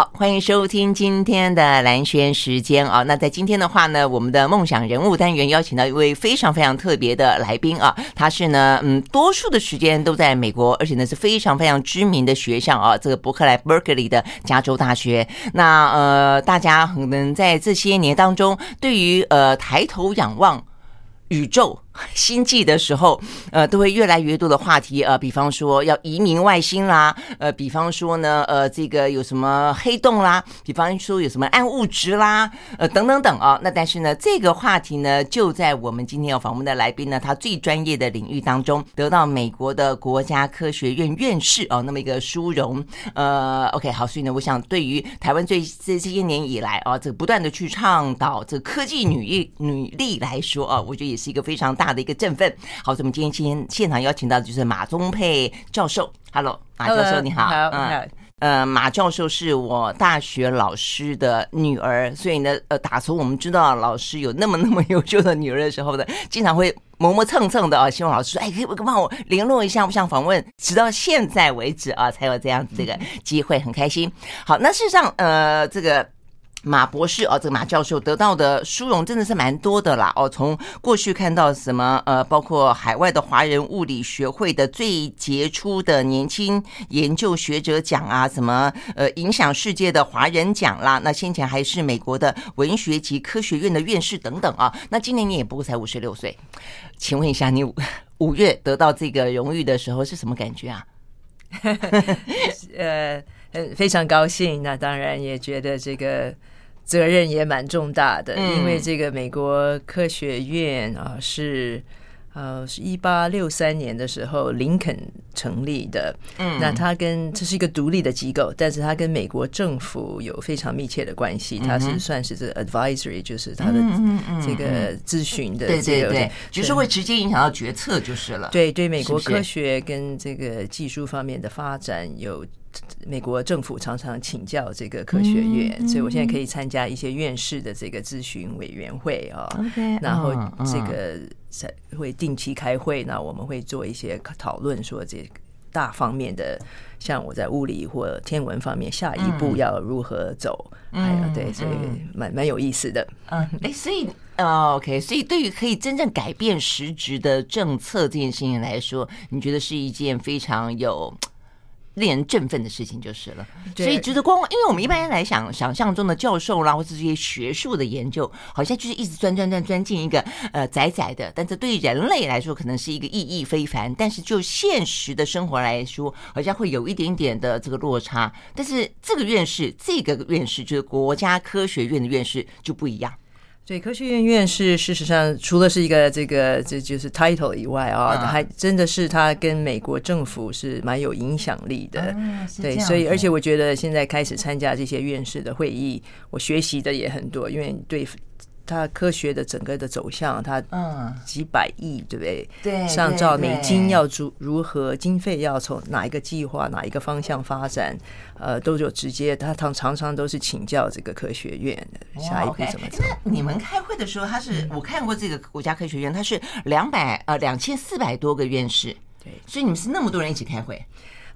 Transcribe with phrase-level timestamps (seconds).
[0.00, 3.02] 好，欢迎收听今天的蓝轩时间啊。
[3.02, 7.94] 那在今天的话呢，我们的梦想人物单元邀请到一位非常非常特别的来宾啊。
[8.14, 15.28] 他是呢，嗯，多数的时间都在美国，而且呢是非常非常知名的学校啊，这个伯克莱 （Berkeley） 的加州大学。
[15.52, 20.64] 那呃，大家可能在这些年当中，对于呃抬头仰望
[21.28, 21.78] 宇宙。
[22.14, 23.20] 星际的时候，
[23.50, 33.58] 呃，都会越来越多的话题，呃，比方说要移民外星啦，呃，比方说呢，呃，这个有什么黑洞啦，比方说有什么暗物质啦，呃，等等等啊。
[33.62, 42.82] 那但是呢，这个话题呢，就在我们今天要访问的来宾呢，他最专业的领域当中，得到美国的国家科学院院士哦，那么一个殊荣。
[43.14, 52.54] 呃，OK，好，所以呢，我想对于台湾最这这些年以来啊，这不断的去倡导这科技女力女力来说啊，我觉得也是一个非常大的一个振奋。
[52.84, 56.12] 好，我们今天今天现场邀请到的就是马宗沛教授。
[56.30, 57.46] Hello，马教授你好。
[57.46, 70.44] 好，嗯，呃，马教授是我大学老师的女儿，所以呢，呃，打从我们知道老师有那么那么优秀的女儿的时候呢，经常会磨磨蹭蹭的啊，希望老师说，哎，可以帮我联络一下，我想访问。
[70.58, 74.12] 直到现在为止啊，才有这样子这个机会，很开心。
[74.44, 76.06] 好，那事实上，呃，这个。
[76.62, 80.28] 马博士哦，这个马教授得到的殊荣真的是蛮多的啦哦。
[80.28, 94.70] 从过去看到什么呃，包括海外的华人物理学会的最杰出的年轻研究学者奖啊，什么呃影响世界的华人奖啦，那先前还是美国的文学及科学院的院士等等啊。
[94.90, 96.36] 那今年你也不过才五十六岁，
[96.98, 97.64] 请问一下，你
[98.18, 100.84] 五 月得到这个荣誉的时候是什么感觉啊？
[102.76, 103.22] 呃。
[103.52, 104.62] 呃，非常高兴。
[104.62, 106.32] 那当然也觉得这个
[106.90, 111.80] 责任也蛮重大的，因为这个美国科学院啊是
[112.32, 114.98] 呃是一八六三年的时候林肯
[115.32, 116.12] 成立的。
[116.38, 121.60] 嗯，那它跟这是一个独立的机构，但是它跟美国政府有非常密切的关系。
[121.60, 123.78] 它是算是这个 advisory，就是它的
[124.44, 128.48] 这个咨询的这个，对对对，就是会直接影响到决策就是了。
[128.50, 132.44] 对对，美国科学跟这个技术方面的发展有。
[133.06, 139.48] 美国政府常常请教这个科学院，所以我现在可以参加一些院士的这个咨询委员会啊。
[139.58, 140.32] Okay, 然后
[140.64, 141.18] 这个
[141.98, 145.28] 会定期开会，那我们会做一些讨论，说这
[145.72, 146.58] 大方面的，
[146.98, 150.70] 像我在物理或天文方面，下一步要如何走？
[150.92, 151.70] 嗯、哎呀，对，所以
[152.14, 153.06] 蛮蛮有意思的。
[153.30, 161.12] 嗯，哎，所以呃，OK，所以对于可以真正改变实质的政策这件事情来说，你觉得是一件非常有。
[161.94, 163.46] 令人振奋的事情就是了，
[163.76, 170.20] 所以就是光，因为我们一般人来想，想象中的教授啦，或者这些学术的研究，好像就是一直钻钻钻钻进一个
[170.52, 178.32] 呃窄窄的，但这对人类来说可能是一个意义非凡，但是就现实的生活来说，好像会有一点点的这个落差。
[178.54, 183.12] 但是这个院士，这个院士就是国家科学院的院士就不一样。
[183.70, 192.12] 对，科学院院士事实上除了是一个这个这就是 title 以外啊，还真的是他跟美国政府是蛮有影响力的。
[192.60, 198.04] 对，所以而且我觉得现在开始参加这些院士的会议，我学习的也很多，因为对。
[198.70, 202.48] 它科学的整个的走向，它嗯几百亿，对不对？
[202.62, 207.98] 对，上兆美金要如如何经费要从哪一个计划哪一个方向发展，
[208.38, 213.02] 呃，都有直接，他常常常都是请教这个科学院的下一步怎么走。
[213.24, 220.80] 那你们开会的时候，他是我看过这个国家科学院，它是两百呃两千四百多个院士，对，所以你们是那么多人一起开会。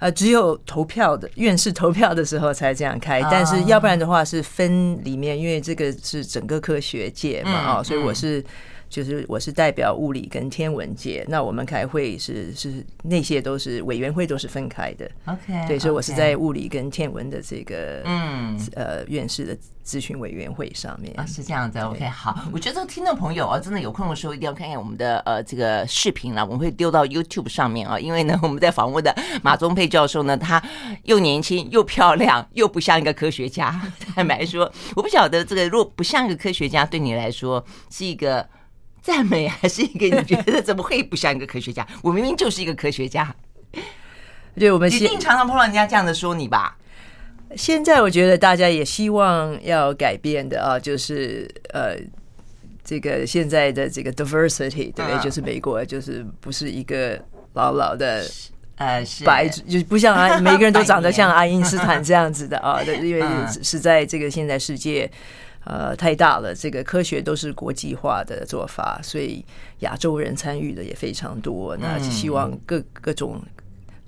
[0.04, 8.44] 呃，只有投票的院士投票的时候才这样开，但是要不然的话是分里面，因为这个是整个科学界嘛，啊，所以我是。
[8.94, 15.10] 就是我是代表物理跟天文界，那我们开会是是那些都是委员会都是分开的。
[15.24, 21.76] OK，对，所以我是在物理跟天文的这个嗯呃院士的咨询委员会上面啊，是这样子。
[21.80, 29.12] OK，好，我觉得听众朋友啊，真的有空的时候一定要看看我们的呃这个视频啦，我们会丢到 YouTube 上面啊，因为呢我们在访问的
[29.42, 30.62] 马宗佩教授呢，他
[31.02, 33.74] 又年轻又漂亮又不像一个科学家。
[34.14, 38.48] 坦白说，我不晓得这个如果不像一个科学家，对你来说是一个。
[39.04, 40.06] 赞美还是一个？
[40.06, 41.86] 你觉得怎么会不像一个科学家？
[42.02, 43.36] 我明明就是一个科学家。
[44.58, 46.74] 对，我们一定常常碰到人家这样的说你吧。
[47.54, 51.94] 现在我觉得大家也希望要改变的啊，就是呃，
[52.82, 55.18] 这个现在的这个 diversity，对不对？
[55.22, 57.22] 就是美国就是不是一个
[57.52, 58.24] 老老的
[58.76, 62.82] 呃白，就不像啊， 每个人都长得像 爱因斯坦这样子的啊。
[62.82, 63.22] 对，因为
[63.62, 65.10] 是在这个现在世界。
[65.64, 69.44] 呃，太大了，这个科学都是国际化的做法，所以
[69.80, 71.76] 亚洲人参与的也非常多。
[71.76, 73.40] 那希望各各种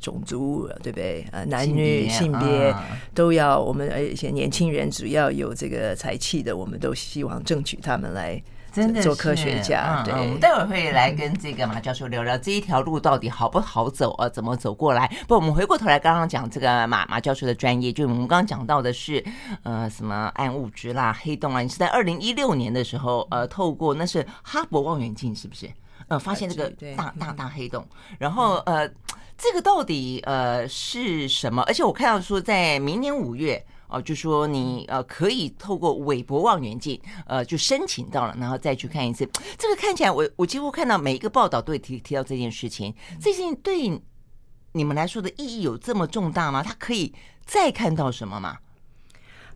[0.01, 1.27] 种族，对不对？
[1.33, 2.75] 呃，男女性别，
[3.15, 8.43] 都要，我们而且年轻人只要有这个才气的，我们都希望争取他们来。
[8.77, 10.13] 真的做科学家，对。
[10.13, 14.29] 我们待会儿会来跟这个马教授聊聊这一条路到底好不好走啊？
[14.29, 15.11] 怎么走过来？
[15.27, 19.25] 不，我们回过头来刚刚讲这个马马教授的专业，就我们刚刚讲到的是
[19.63, 21.63] 呃什么暗物质啦、黑洞啊。
[21.63, 25.71] 你是在二零一六年的时候呃，透过那是哈勃望远镜是不是？
[26.09, 27.83] 呃，发现这个大大大黑洞，
[28.19, 28.87] 然后呃，
[29.39, 31.63] 这个到底呃是什么？
[31.63, 33.65] 而且我看到说在明年五月。
[33.89, 39.29] 哦，就说你呃可以透过韦伯望远镜呃就申请到了，然后再去看一次。
[39.57, 42.95] 这个看起来我我几乎看到每一个报道都会提提到这件事情。
[43.21, 44.01] 这件对
[44.73, 46.63] 你们来说的意义有这么重大吗？
[46.63, 48.59] 它可以再看到什么吗？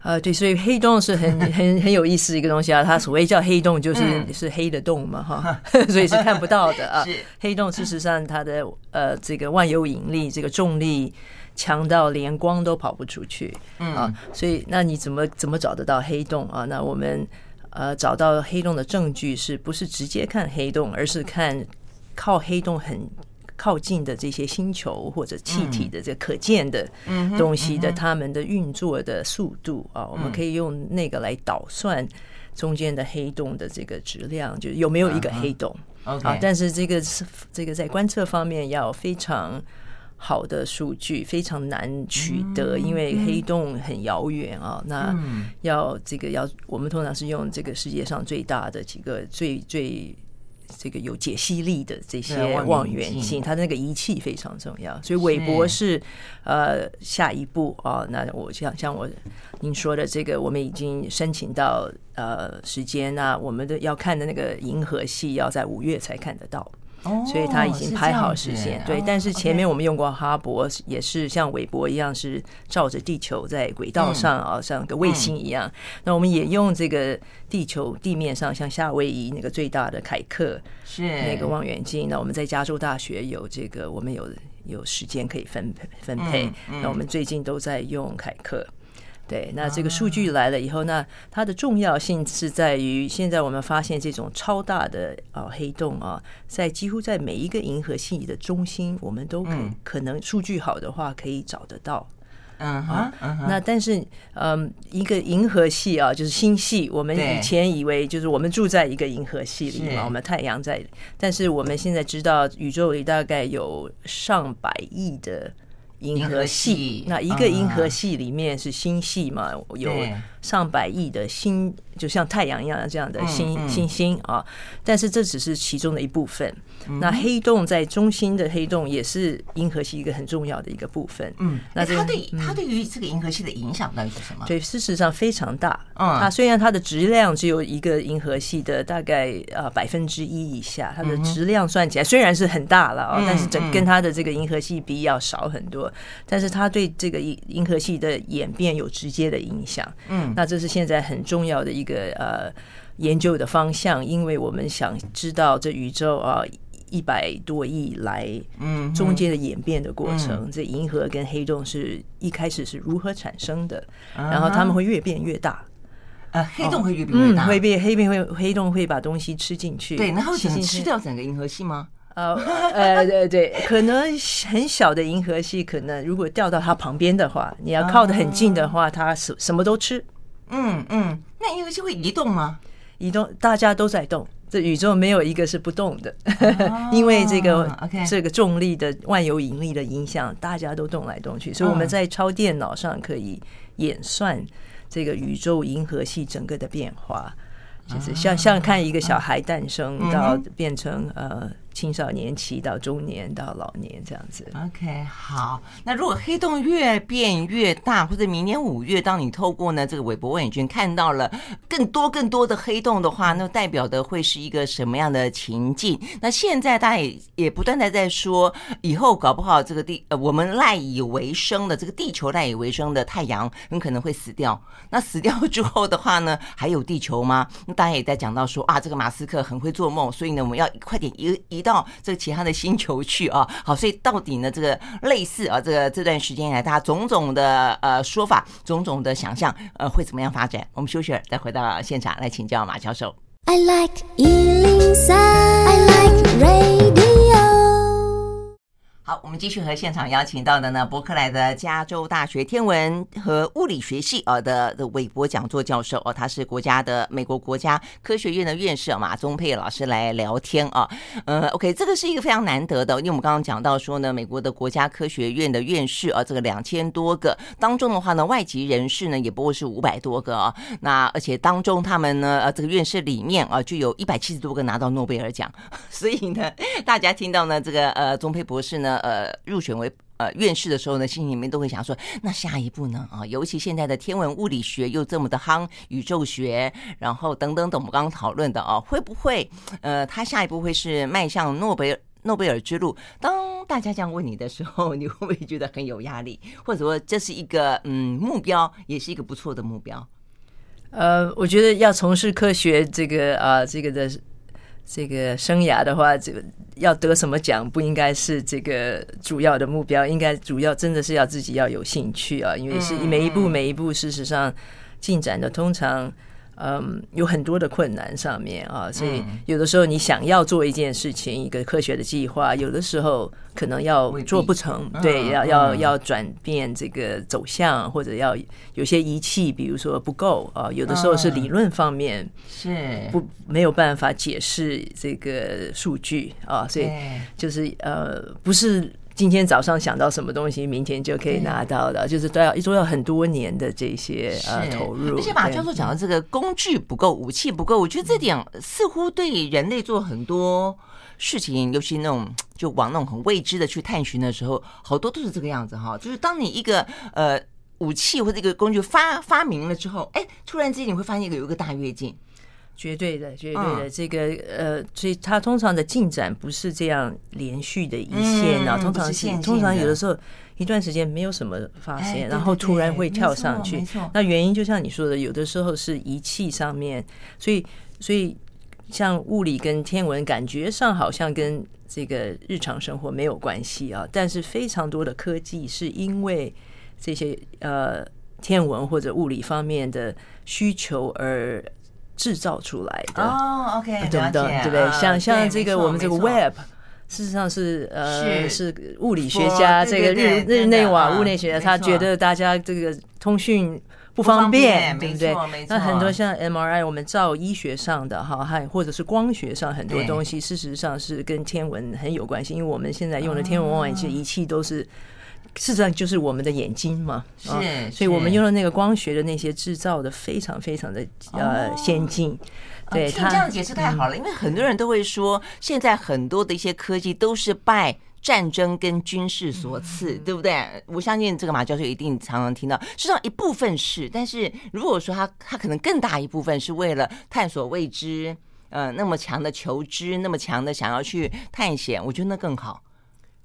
[0.02, 2.82] 呃，对，所以黑洞是很 很很有意思的一个东西啊。
[2.82, 5.60] 它所谓叫黑洞，就是、嗯、是黑的洞嘛，哈，
[5.90, 7.04] 所以是看不到的啊。
[7.04, 11.12] 是黑洞事实上它的呃这个万有引力这个重力。
[11.60, 16.64] 强到连光都跑不出去，嗯啊，所以那你怎么怎么找得到黑洞啊？
[16.64, 17.26] 那我们
[17.68, 21.62] 呃找到黑洞的证据是不是直接看黑洞，而是看
[22.14, 23.06] 靠黑洞很
[23.56, 26.88] 靠近的这些星球或者气体的这可见的
[27.36, 30.06] 东西的它们的运作的速度啊？
[30.06, 32.08] 我们可以用那个来导算
[32.54, 36.38] 中间的黑洞的这个质量，就有没有一个黑洞啊？
[36.40, 37.02] 但是这个
[37.52, 39.62] 这个在观测方面要非常。
[40.22, 44.84] 好的数据非常难取得，因为黑洞很遥远啊。
[44.86, 45.16] 那
[45.62, 50.14] 要这个要，我们通常是用这个世界上最大的几个最最
[50.76, 52.36] 这个有解析力的这些
[52.66, 55.00] 望远镜，它的那个仪器非常重要。
[55.00, 56.00] 所以韦伯是
[56.44, 58.06] 呃下一步啊。
[58.10, 59.08] 那我像像我
[59.60, 66.70] 您说的这个，我们已经申请到呃时间那，我们的要看的那个银河系要在五月才看得到。
[67.02, 69.02] 所以他已经拍好时间，对。
[69.06, 75.70] 但是前面我们用过哈勃，也是像韦伯一样，是照着地球在轨道上啊，像个卫星一样。
[76.04, 77.18] 那我们也用这个
[77.48, 82.08] 地球地面上，像夏威夷那个最大的凯克是那个望远镜。
[82.08, 84.28] 那我们在加州大学有这个，我们有
[84.66, 86.50] 有时间可以分分配。
[86.82, 88.66] 那我们最近都在用凯克。
[89.30, 99.52] 对，那这个数据来了以后，那它的重要性是在于，现在我们发现这种超大的啊黑洞啊，在几乎在每一个银河系的中心，我们都可
[99.84, 102.04] 可能数据好的话可以找得到。
[102.58, 103.12] 嗯啊，
[103.48, 104.04] 那但是
[104.34, 110.84] 嗯，一个银河系啊，就是星系，我们以前以为就是我们住在一个银河系里嘛，我们太阳在，
[111.16, 115.52] 但是我们现在知道宇宙里大概有上百亿的。
[116.00, 119.52] 银河系，那一个银河系里面是星系嘛？
[119.76, 119.90] 有
[120.42, 124.44] 上百亿的星，就像太阳一样这样的星星星啊。
[124.84, 126.54] 但是这只是其中的一部分。
[126.98, 131.32] 那黑洞在中心的黑洞也是银河系一个很重要的一个部分。
[131.38, 134.46] 嗯，那它对它对于这个银河系的影响到底是什么？
[134.46, 135.78] 对，事实上非常大。
[135.96, 145.92] 嗯，它虽然它的质量只有一个银河系的大概呃百分之一以下，它的质量算起来虽然是很大了啊，但是整跟它的这个银河系比要少很多。
[146.24, 149.86] 但是它对这个银银河系的演变有直接的影响。
[150.08, 152.52] 嗯，那这是现在很重要的一个呃
[152.96, 156.42] 研究的方向，因为我们想知道这宇宙啊
[156.90, 158.28] 一百多亿来，
[158.58, 163.82] 嗯，中间的演变的过程，这银河跟黑洞是一开始是如何产生的，
[164.16, 165.64] 然后它们会越变越大。
[166.32, 171.88] 呃，黑洞会越变越大，会变黑变会黑洞会把东西吃进去，对，然后想吃掉整个银河系吗？
[172.14, 172.34] 呃
[172.74, 174.02] 呃对对，可能
[174.48, 180.04] 很小的银河系，可能如果掉到它旁边的话，你要靠得很近的话，它什什么都吃。
[180.50, 182.58] 嗯嗯，那银河系会移动吗？
[182.98, 186.14] 移动，大家都在动，这宇宙没有一个是不动的，
[186.92, 193.40] 因为这个这个重力的万有引力的影响，大家都动来动去，所以我们在超电脑上可以
[193.76, 194.44] 演算
[194.88, 197.34] 这个宇宙银河系整个的变化，
[197.86, 201.50] 就是像像看一个小孩诞生到变成呃。
[201.72, 204.46] 青少年期到中年到老年这样子。
[204.66, 205.60] OK，好。
[205.84, 211.30] 那如果黑洞越变越大，或者明年五月，当你透过呢这个韦伯望远镜看到了
[211.68, 215.98] 更多更多的黑洞的话，那代表的会是一个什么样的情境？
[216.20, 224.60] 那现在大家也也不断的在说，以后搞不好这个地呃我们赖以为生的这个地球赖以为生的太阳很可能会死掉。
[224.90, 227.46] 那死掉之后的话呢，还有地球吗？
[227.66, 240.66] 那大家也在讲到说啊，这个马斯克很会做梦，所以呢我们要快点一一到这个其他的星球去啊， 好，所以到底呢，这个类似啊，这个这段时间以来，大家种种的呃说法，种种的想象，呃，会怎么样发展？
[240.74, 243.14] 我们休息了，再回到现场来请教马教授。
[243.46, 247.09] I like 103, I like radio.
[249.10, 260.88] 好，我们继续和现场邀请到的呢，伯克莱的加州大学天文和物理学系啊的的韦伯讲座教授哦，他是国家的美国国家科学院的院士马宗沛老师来聊天啊。
[261.24, 270.54] 呃，OK，这个是一个非常难得的，因为我们刚刚讲到说呢，美国的国家科学院的院士啊，这个两千多个当中的话呢，外籍人士呢也不过是五百多个啊。
[270.82, 275.52] 那而且当中他们呢，呃，这个院士里面啊，就有一百七十多个拿到诺贝尔奖，
[275.90, 276.48] 所以呢，
[276.86, 278.99] 大家听到呢，这个呃，宗沛博士呢。
[279.00, 283.08] 呃，入选为呃院士的时候呢，心里面都会想说，那下一步呢？
[283.10, 292.96] 啊，尤其现在的天文物理学又这么的夯，宇宙学，然后等等等，我们刚刚讨论的啊，会不会呃，他下一步会是迈向诺贝尔诺贝尔之路？
[293.20, 296.38] 当大家这样问你的时候，你会不会觉得很有压力？
[296.64, 300.06] 或者说这是一个嗯目标，也是一个不错的目标？
[300.90, 304.10] 呃，我觉得要从事科学这个啊、呃，这个的。
[304.92, 306.42] 这个生涯的话，这个
[306.74, 314.52] 要得什么奖不应该是这个主要的目标，应该主要真的是要自己要有兴趣啊，因为是每一步每一步，事实上
[314.98, 316.12] 进展的通常。
[316.62, 328.36] 嗯，有很多的困难上面啊，所以有的时候你想要做一件事情，一个科学的计划，有的时候可能要做不成，对，要要要转变这个走向，或者要
[328.74, 333.08] 有些仪器，比如说不够啊，有的时候是理论方面是。
[333.10, 336.88] 不没有办法解释这个数据啊，所以
[337.36, 338.92] 就是呃不是。
[339.20, 345.18] 今天早上想到什么东西，明天就可以拿到的，就是都要都要很多年的这些呃投入。
[345.18, 350.74] 而且马教授讲到这个工具不够，武器不够，我觉得这点似乎对人类做很多
[351.18, 355.98] 事情，尤其那种就往那种很未知的去探寻的时候，好多都是这个样子哈。
[355.98, 356.80] 就是当你一个
[357.12, 357.38] 呃
[357.80, 362.16] 武器或者一个工具发发明了之后，哎，突然之间你会发现一个有一个大跃进。
[362.80, 370.16] 绝对的，绝对的，嗯、这个呃，所以它通常的进展不是这样连续的一线啊，嗯、通常是通常有的时候
[370.56, 373.86] 一段时间没有什么发现，哎、然后突然会跳上去。
[374.14, 377.04] 那原因就像你说的，有的时候是仪器上面，
[377.38, 377.62] 所以
[378.00, 378.34] 所以
[378.88, 386.50] 像物理跟天文，感觉上好像跟这个日常生活没有关系啊，但是非常多的科技是因为
[386.98, 388.02] 这些呃
[388.40, 391.62] 天文或者物理方面的需求而。
[392.20, 394.42] 制造出来的哦，OK，对不对？
[394.62, 395.00] 对不对？
[395.00, 396.52] 像像这个我们这个 Web，
[397.08, 403.80] 事实上是呃是物理学家这个日日内瓦物理学家，他觉得大家这个通讯
[404.14, 405.34] 不方便，对不对？
[405.66, 414.86] 那很多像 MRI，我们照医学上的哈，还或者是光学上很多东西，事实上是跟天文很有关系，因为我们现在用的天文望远镜仪器都是。
[415.56, 417.50] 事实上就是我们的眼睛嘛，是，
[417.90, 422.38] 所以我们用了那个光学的那些制造的非常非常的呃先进。
[422.90, 430.66] 对，听这样解释太好了，因为很多人都会说，现在很多的一些科技都是拜战争跟军事所赐，对不对？
[430.86, 432.76] 我相信这个马教授一定常常听到。
[432.96, 438.36] 实际上一部分是，但是如果说他他可能更大一部分是为了探索未知，
[438.70, 442.82] 呃，那么强的求知，那么强的想要去探险，我觉得那更好。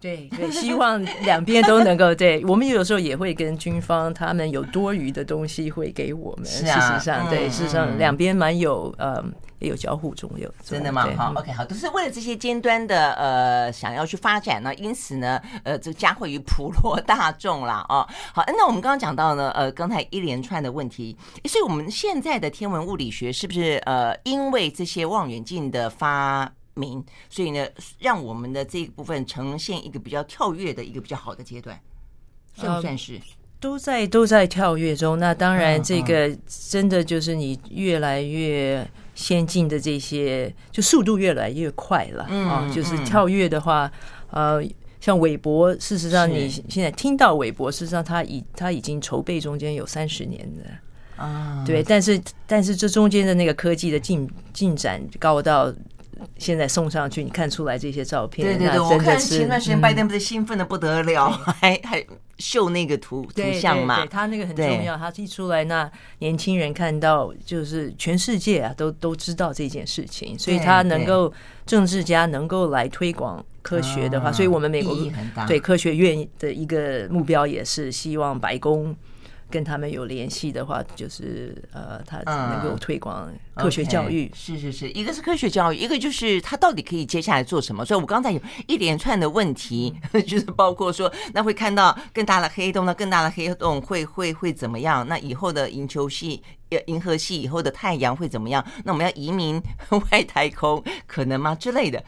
[0.06, 2.14] 对对，希望两边都能够。
[2.14, 6.46] 对，我们有时候也会跟军方，他们有多余的东西会给我们。
[6.46, 9.24] 事实上，对，事实上两边蛮有呃，
[9.58, 10.48] 也有交互作用。
[10.64, 11.10] 真的吗？
[11.18, 14.72] 好，OK，好，都是为了这些尖端的呃，想要去发展呢。
[14.76, 17.84] 因此呢，呃，这加惠于普罗大众啦。
[17.90, 18.08] 哦。
[18.32, 27.66] 好，那我们刚刚讲到呢，呃，刚才一连串的问题，所以我们现在的天文物理学是不是呃，因为这些望远镜的发明，所以呢，
[28.00, 31.80] 让我们的这一部分呈现一个比较跳跃的一个比较好的阶段，
[32.54, 33.20] 算不算是？
[33.60, 35.18] 都在都在跳跃中。
[35.18, 36.38] 那当然，这个
[36.70, 42.70] 真的就是你越来越先进的这些，就速度越来越快了啊。
[42.72, 43.92] 就是跳跃的话，
[44.30, 44.62] 呃，
[45.00, 51.64] 像韦伯，事实上你现在听到韦伯，事实上他已他已经筹备中间有三十年了啊。
[51.66, 55.74] 对，但是但是这中间的那个科技的进进展高到。
[56.38, 58.48] 现在送上去，你看出来这些照片？
[58.48, 61.30] 对对对，我看前段时间拜登不是兴奋的不得了，
[61.60, 62.06] 还还
[62.38, 64.06] 秀那个图图像嘛？
[64.06, 71.32] 他那个很重要，他一出来，那年轻人看到，就是全世界啊，都都知道这件事情，所以他能够
[71.66, 74.96] 政治家能够来推广科学的话，所以我们美国
[75.48, 78.96] 对科学院的一个目标也是希望白宫。
[79.56, 84.26] 跟他们有联系的话，就是呃，他能够推广科学教育。
[84.26, 87.86] 嗯 okay, 是是是，一个是科学教育，一个就是他到底可以接下来做什么。
[87.86, 89.96] 所以我刚才有一连串的问题，
[90.28, 95.08] 就是包括说，那会看到更大的黑洞，那更大的黑洞会会会怎么样？
[95.08, 96.44] 那以后的银球系、
[96.88, 98.62] 银河系以后的太阳会怎么样？
[98.84, 99.62] 那我们要移民
[100.12, 101.56] 外太空可能吗？
[101.56, 102.04] 之类的。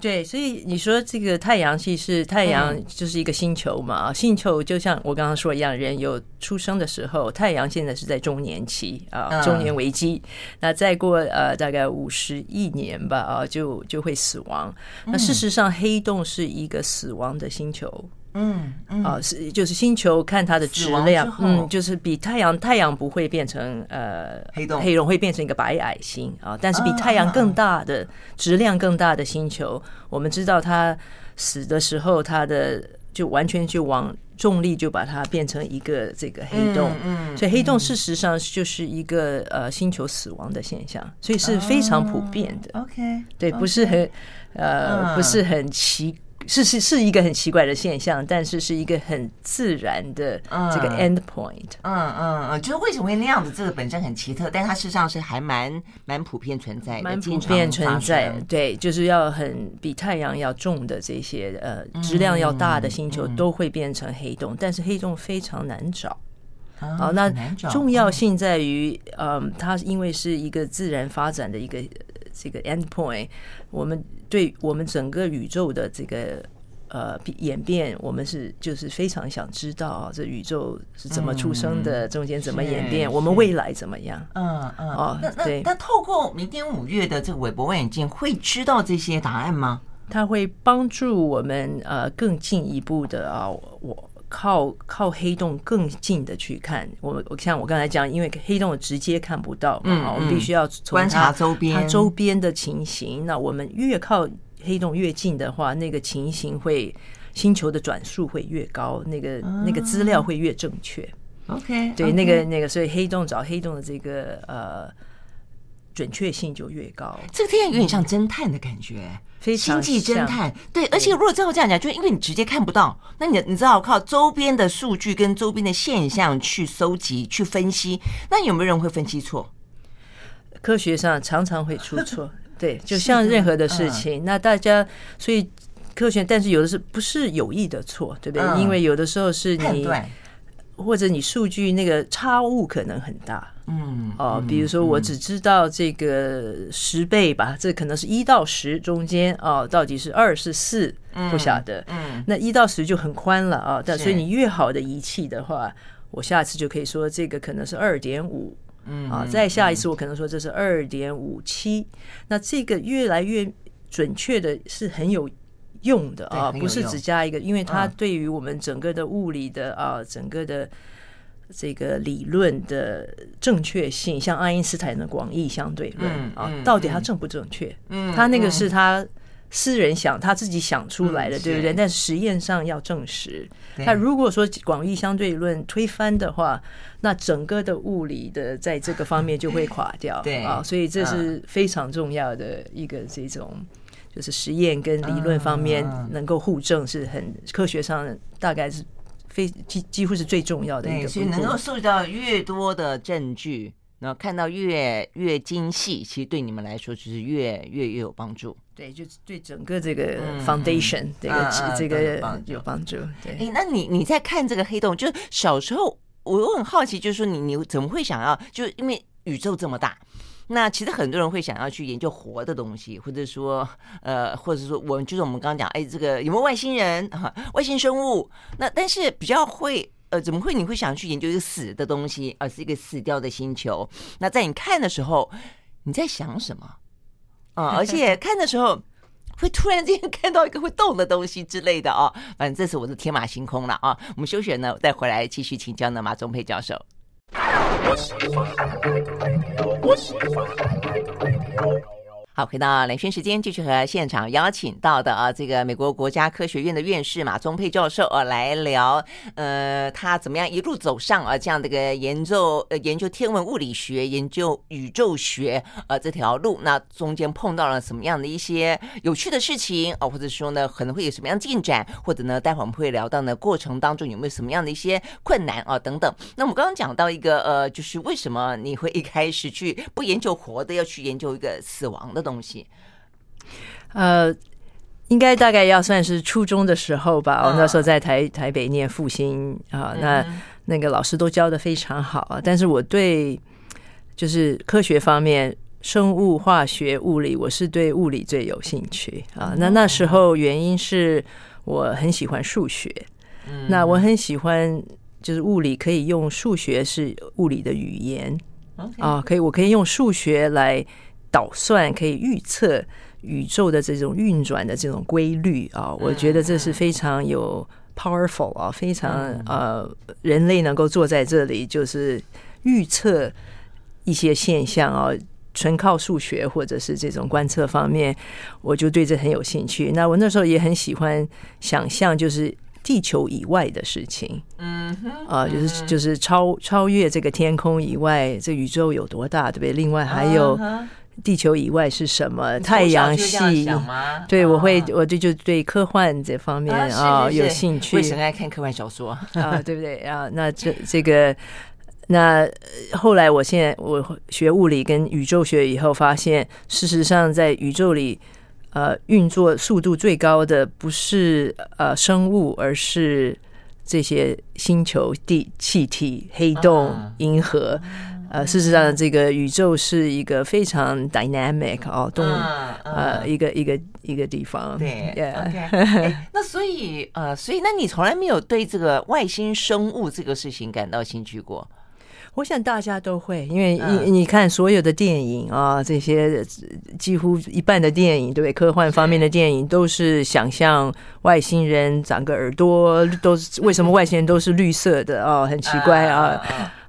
[0.00, 4.12] 对，所以你说这个太阳系是太阳就是一个星球嘛？
[4.12, 10.22] 星球就像我刚刚说一样，人有出生的时候，太阳现在是在中年期啊，中年危机。
[10.60, 14.72] 那再过呃大概五十亿年吧啊，就就会死亡。
[15.06, 18.08] 那事实上，黑洞是一个死亡的星球。
[18.40, 30.96] 嗯，嗯啊，是就是星球看它的质量，嗯，就是比太阳，太阳不会变成呃黑洞，黑洞会变成一个白矮星啊，但是比太阳更大的质量更大的星球，我们知道它
[31.36, 32.80] 死的时候，它的
[33.12, 42.80] 就完全就往重力就把它变成一个这个黑洞，嗯，所以黑洞事实上就是一个呃星球死亡的现象，所以是非常普遍的。
[42.80, 44.08] OK，对，不是很
[44.54, 46.14] 呃不是很奇。
[46.48, 50.36] 是是是一个很奇怪的现象，但是是一个很自然的
[50.72, 51.72] 这个 end point。
[51.82, 53.52] 嗯嗯嗯，就是为什么会那样子？
[53.52, 58.32] 这个本身很奇特，但它事实上是还蛮蛮普遍存在的，蛮普遍存在。
[58.48, 66.16] 对，就是要很比太阳要重的这些呃质量要大的星球都会变成黑洞，但是黑洞非常难找。
[66.80, 67.28] 好，那
[67.70, 71.82] 重要性在于，嗯，它因为是一个自然发展的一个
[72.38, 73.28] 这个 end point，
[73.70, 74.04] 我们。
[74.30, 76.44] 对我们整个宇宙的这个
[76.88, 84.20] 呃演变，我们是就是非常想知道啊，这宇宙是怎么出生的，嗯、中间怎么演变，我们未来怎么样？
[84.34, 89.80] 嗯嗯哦，那那那透过明天五月的这个韦伯望远镜，会知道这些答案吗？
[90.10, 94.07] 它会帮助我们呃更进一步的啊，我。
[94.28, 103.24] 靠靠黑洞更近的去看，我我像我刚才讲，因为黑洞直接看不到嘛，嗯、我们必须要观察周边它周边的情形。
[103.26, 104.28] 那我们越靠
[104.62, 106.94] 黑洞越近的话，那个情形会
[107.32, 111.08] 星球的转速会越高，那个那个资料会越正确。
[111.46, 114.90] OK，对，那个那个，所以黑洞找黑洞的这个呃
[115.98, 117.18] 准确性就越高。
[117.32, 119.18] 这个天有点像侦探的感觉。
[119.40, 128.00] 非常星际侦探，对，而且如果照这样讲，就是因为你直接看不到，那你你知道靠周边的数据跟周边的现象去搜集、去分析，
[128.30, 129.52] 那有没有人会分析错？
[130.60, 132.28] 科学上常常会出错，
[132.58, 134.86] 对，就像任何的事情，那大家
[135.18, 135.48] 所以
[135.94, 138.60] 科学，但是有的是不是有意的错，对不对？
[138.60, 139.88] 因为有的时候是你
[140.78, 143.52] 或者你数据那个差误可能很大。
[143.66, 150.94] 嗯哦，比如说我只知道这个十倍吧，这可能是一到十中间哦，到底是二是四
[151.30, 151.84] 不晓得。
[151.88, 155.70] 嗯，那一到十就很宽了啊，但所以你越好的仪器的话，
[156.10, 158.56] 我下次就可以说这个可能是二点五。
[158.86, 161.86] 嗯啊，再下一次我可能说这是二点五七。
[162.28, 163.46] 那这个越来越
[163.90, 165.28] 准确的是很有
[165.82, 170.68] 用的啊，不是只加一个，因为它对于我们整个的物理的啊，整个的。
[171.50, 173.08] 这个理论的
[173.40, 177.74] 正确性，像爱因斯坦的广义相对论啊，到底它正不正确？
[177.88, 179.02] 嗯，他那个是他
[179.50, 181.72] 私人想他自己想出来的，对不对？
[181.72, 183.48] 但实验上要证实。
[183.76, 186.62] 那如果说广义相对论推翻的话，
[187.00, 190.20] 那整个的物理的在这个方面就会垮掉。
[190.20, 193.56] 对啊，所以这是非常重要的一个这种，
[194.18, 198.84] 就是实验跟理论方面能够互证，是很科学上大概是。
[199.30, 208.56] 非几几乎是最重要的一个，所以能够收集到越多的证据，然后看到越越精细，其实对你们来说就是越越越有帮助。
[208.74, 212.96] 对，就对整个这个 foundation、嗯、这个、啊、这个有帮助。
[213.22, 219.96] 对，哎，那你你在看这个黑洞，就是小时候我很好奇，就是说你你怎么会想要，就是因为宇宙这么大。
[220.48, 223.68] 那其实很多人会想要去研究活的东西，或者说，
[224.02, 228.30] 呃，或者说我们就是我们刚刚讲，哎，这个有没有外星人啊， 外星生物？
[228.56, 233.88] 那但是比较会，呃，怎么会你会想去研究一个死的东西，而是一个死掉的星球？
[234.20, 235.30] 那在你看的时候，
[235.84, 236.66] 你在想什么
[237.54, 237.76] 啊？
[237.76, 238.80] 而且看的时候
[239.38, 242.10] 会突然间看到一个会动的东西之类的啊。
[242.38, 243.94] 反正这是我的天马行空了啊。
[244.16, 246.74] 我们休学呢，再回来继续请教呢马宗佩教授。
[249.98, 250.77] 我喜欢，我喜欢。
[252.38, 276.08] 好，回到兰萱时间，继续和现场邀请到的啊，这个美国国家科学院的院士马宗沛教授啊来聊，呃，他怎么样一路走上啊这样的一个研究呃研究天文物理学、研究宇宙学呃这条路，那中间碰到了什么样的一些有趣的事情啊，或者说呢可能会有什么样进展，或者呢待会儿我们会聊到呢过程当中有没有什么样的一些困难啊等等。
[276.36, 282.66] 那我们刚刚讲到一个呃，就是为什么你会一开始去不研究活的，要去研究一个死亡的东西，
[283.94, 284.34] 呃，
[285.08, 287.46] 应该大概要算是初中的时候吧。
[287.46, 290.24] 我那时候在台台北念复兴啊，那
[290.66, 292.40] 那个老师都教的非常好啊。
[292.44, 293.40] 但是我对
[294.14, 299.54] 就是科学方面，生物、化学、物理，我是对物理最有兴趣啊。
[299.56, 301.24] 那那时候原因是
[301.64, 302.94] 我很喜欢数学，
[303.68, 304.82] 那我很喜欢
[305.22, 308.38] 就是物理可以用数学是物理的语言
[308.98, 310.84] 啊，可以我可以用数学来
[311.30, 312.84] 导算，可以预测
[313.22, 315.94] 宇宙的这种运转的这种规律啊。
[315.94, 319.10] 我觉得这是非常有 powerful 啊，非常
[319.46, 319.88] 呃，
[320.22, 322.22] 人类能够坐在这里就是
[322.62, 323.30] 预测
[324.04, 325.10] 一些现象啊。
[325.54, 328.14] 纯靠数学或者是这种观测方面，
[328.60, 329.90] 我就对这很有兴趣。
[329.90, 331.26] 那我那时候也很喜欢
[331.58, 339.72] 想象，就是地球以外的事情，嗯哼，啊，就是就是超超越这个天空以外，这宇宙有多大，对不对？
[339.72, 340.56] 另外还有
[341.22, 342.58] 地球以外是什么？
[342.60, 343.68] 太阳系？
[344.28, 347.96] 对，我会，我就就对科幻这方面啊有兴趣。
[347.96, 349.60] 为什么爱看科幻小说啊？
[349.64, 350.28] 对不对啊？
[350.32, 351.34] 那这这个。
[352.10, 352.48] 那
[352.92, 358.18] 后来，我现在我学物理跟宇宙学以后，发现事实上在宇宙里，
[358.70, 363.38] 呃，运作速度最高的不是呃生物，而是
[363.84, 367.78] 这些星球、地、气体、黑洞、银河。
[368.30, 372.24] 呃，事实上，这个宇宙是一个非常 dynamic 哦，动
[372.84, 374.76] 呃一个一个一个地方。
[374.78, 376.14] 对，OK。
[376.32, 381.66] 那所以呃，所以那你从来没有对这个外星生物这个事情感到兴趣过？
[382.34, 386.44] 我想大家都会，因为你你看所有的电影啊，这些
[386.96, 388.52] 几乎一半的电影，对不对？
[388.52, 396.40] 科幻方面的电影都是想象外星人长个耳朵，都是为什么外星人都是绿色的哦，很奇怪啊，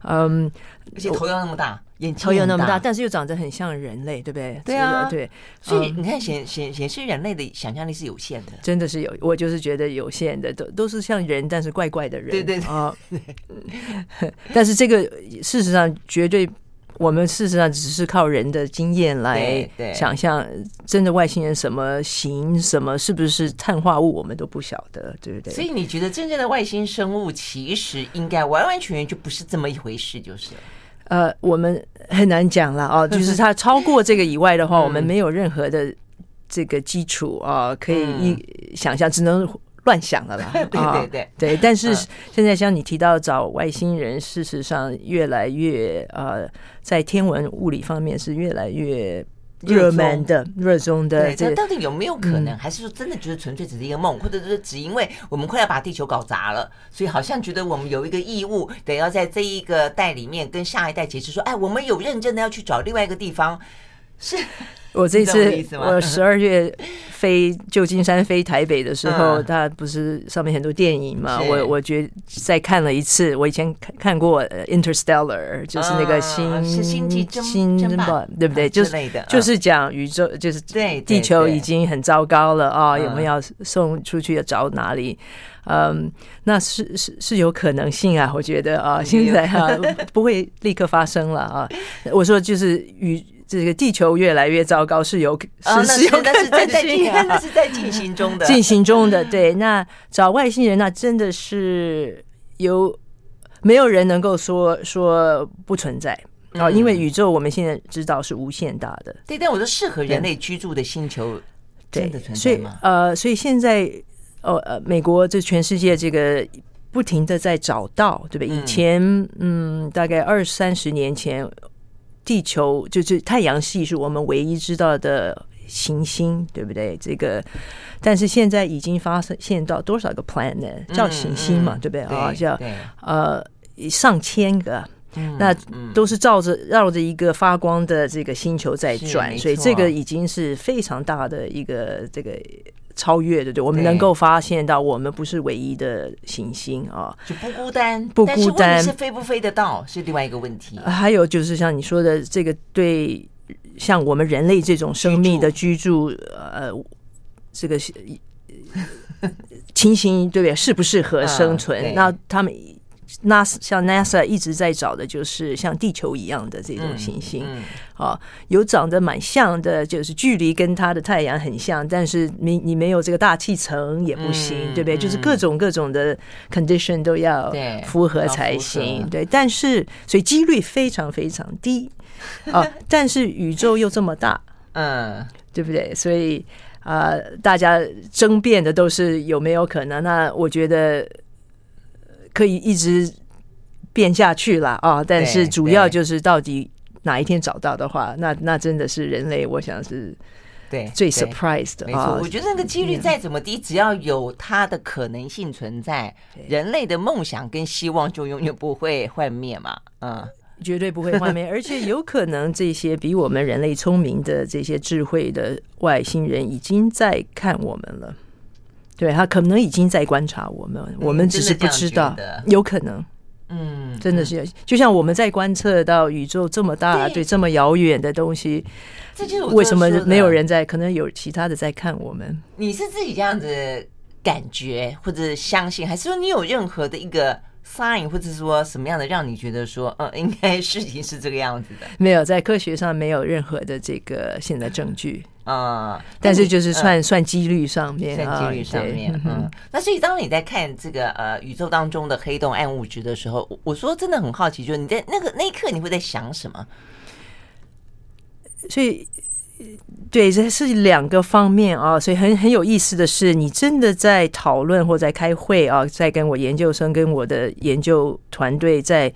[0.04, 0.52] 嗯，
[0.95, 1.82] 而且头要那么大。
[1.99, 4.62] 眼头又那么大，但是又长得很像人类，对不对？
[4.63, 5.30] 对啊，对。
[5.60, 9.13] 所以你看，显显显示人类的想象力是有限的，真的是有。
[9.19, 12.30] 我就是觉得有限的，都都是像人，但是怪怪的人。
[12.30, 12.95] 对对对啊。
[14.54, 15.04] 但是这个
[15.43, 16.49] 事实上绝对，
[16.99, 20.47] 我们事实上只是靠人的经验来想象，
[20.86, 25.54] 真的外星人什么型，什么是不是碳化物，我们都不晓得，对不对？
[25.54, 30.52] 所以你觉得真正的外星生物其实应该完完全全就不是这么一回事，就是。
[31.10, 35.93] 呃，我们很难讲了哦， 就是它超过这个以外的话，我们没有任何的
[36.48, 39.48] 这个基础啊，可以一想象，只能
[39.84, 40.50] 乱想了啦。
[40.54, 41.93] 对对对对，但是
[42.32, 46.50] 现在像你提到找外星人，事实上越来越呃，
[46.82, 49.26] 在天文物理方面是越来越。
[49.62, 52.58] 热门的、热衷的，对，这到底有没有可能？
[52.58, 63.60] 还是说真的就是纯粹只是一个梦，或者是只因为我们快要把地球搞砸了，所以好像觉得我们有一个义务，得要在这一个代里面跟下一代解释说，哎，我们有认真的要去找另外一个地方，
[64.19, 64.38] 是。
[64.91, 66.69] 我这次我十二月
[67.12, 71.39] 飞旧金山飞台北的时候，它不是上面很多电影嘛？
[71.39, 78.67] 我我觉得再看了一次，我以前看看过《Interstellar》，就是那个星星际争霸，对不对？
[78.67, 78.91] 就是
[79.29, 82.93] 就是讲宇宙，就是对地球已经很糟糕了啊！
[82.93, 85.17] 我们要送出去要找哪里？
[85.65, 86.12] 嗯，
[86.45, 89.69] 那是是是有可能性啊，我觉得啊，现在啊
[90.12, 91.69] 不会立刻发生了啊。
[92.12, 93.23] 我说就是宇。
[93.49, 99.25] 这个地球越来越糟糕，是有是是有可能性啊， 那是在进行中的，进行中的。
[99.25, 102.23] 对，那找外星人，那真的是
[102.57, 102.95] 有
[103.63, 106.13] 没有人能够说说不存在
[106.51, 106.69] 啊？
[106.69, 109.15] 因为宇宙我们现在知道是无限大的。
[109.25, 111.41] 对，但我说适合人类居住的星球
[111.91, 112.77] 真的存在吗？
[112.83, 113.91] 呃，所以现在
[114.41, 116.47] 呃呃，美国这全世界这个
[116.91, 118.47] 不停的在找到，对不对？
[118.47, 119.01] 以前
[119.39, 121.49] 嗯，大概二三十年前。
[122.29, 126.95] 地球就是太阳系是我们唯一知道的行星，对不对？
[126.97, 127.43] 这个，
[127.99, 132.31] 但是现在已经发现到多少个 planet 叫行星嘛，对不对啊？
[132.31, 132.55] 叫
[133.01, 133.43] 呃
[133.89, 134.87] 上千个，
[135.39, 135.51] 那
[135.91, 142.39] 都是照着绕着一个发光的这个星球在转，所以这个已经是非常大的一个这个。
[142.99, 150.77] 超越的，对，我们能够发现到，我们不是唯一的行星啊，就不孤单，不孤单，是飞不飞得到是另外一个问题。
[150.79, 153.25] 还有就是像你说的，这个对
[153.77, 156.71] 像我们人类这种生命的居住，居住呃，
[157.53, 157.79] 这个
[159.73, 160.53] 情形对不对？
[160.53, 161.81] 适不适合生存？
[161.81, 162.53] 嗯、那他们。
[163.24, 168.19] NASA 像 NASA 一直在找的就是像地球一样的这种行星，嗯嗯、啊，
[168.50, 174.98] 有长得蛮像的，就是距离跟它的太阳很像，但是你你没有这个大气层也不行，嗯、对不对？
[174.98, 176.15] 就是各种各种的
[176.52, 177.52] condition 都要
[177.86, 179.26] 符合才行，对。
[179.26, 181.89] 但是所以几率非常非常低
[182.52, 184.39] 啊，但是宇宙又这么大，
[184.74, 185.93] 嗯，对不对？
[185.95, 186.45] 所以
[186.82, 190.04] 啊，大家争辩的都是有没有可能？
[190.04, 191.10] 那我觉得。
[192.33, 193.11] 可以一直
[193.93, 195.03] 变下去了啊！
[195.03, 196.69] 但是主要就是到底
[197.03, 200.15] 哪一天找到的话，那那真的是人类，我想是。
[200.71, 201.87] 对，最 surprised 的。
[201.87, 206.15] 没错，我觉得那个几率再怎么低，只要有它的可能性存在，
[206.47, 209.75] 人类的梦想跟希望就永远不会幻灭嘛。
[210.01, 210.23] 嗯，
[210.63, 218.15] 绝对不会幻灭， 而且有可能这些比我们人类聪明的这些智慧的外星人已经在看我们了。
[218.99, 222.13] 对，他可能已经在观察我们，我们只是不知道，
[222.47, 223.03] 有可能。
[223.47, 228.63] 嗯，真的是，就像我们在观测到宇宙这么大，对这么遥远的东西。
[229.15, 230.65] 这就是为什么没有人在？
[230.65, 232.38] 可能有其他的在看我们。
[232.57, 233.88] 你是自己这样子
[234.21, 241.88] 感觉或者相信，还是说你有任何的一个 sign，或者说什么样的让你觉得说，嗯，应该 事情是这个样子的？
[241.97, 246.03] 没有，在科学上没有任何的这个现在证据啊。
[246.21, 249.49] 但是就是算算几率上面，算几率上面，嗯。
[249.71, 256.67] 那所以当你在看这个呃宇宙当中的黑洞暗物质的时候，我说真的很好奇，就是你在那个那一刻你会在想什么？
[258.69, 259.07] 所以，
[260.12, 261.99] 对，这是两个方面啊。
[261.99, 269.12] 所以很很有意思的是，你真的在讨论或在开会啊，在跟我研究生跟我的研究团队在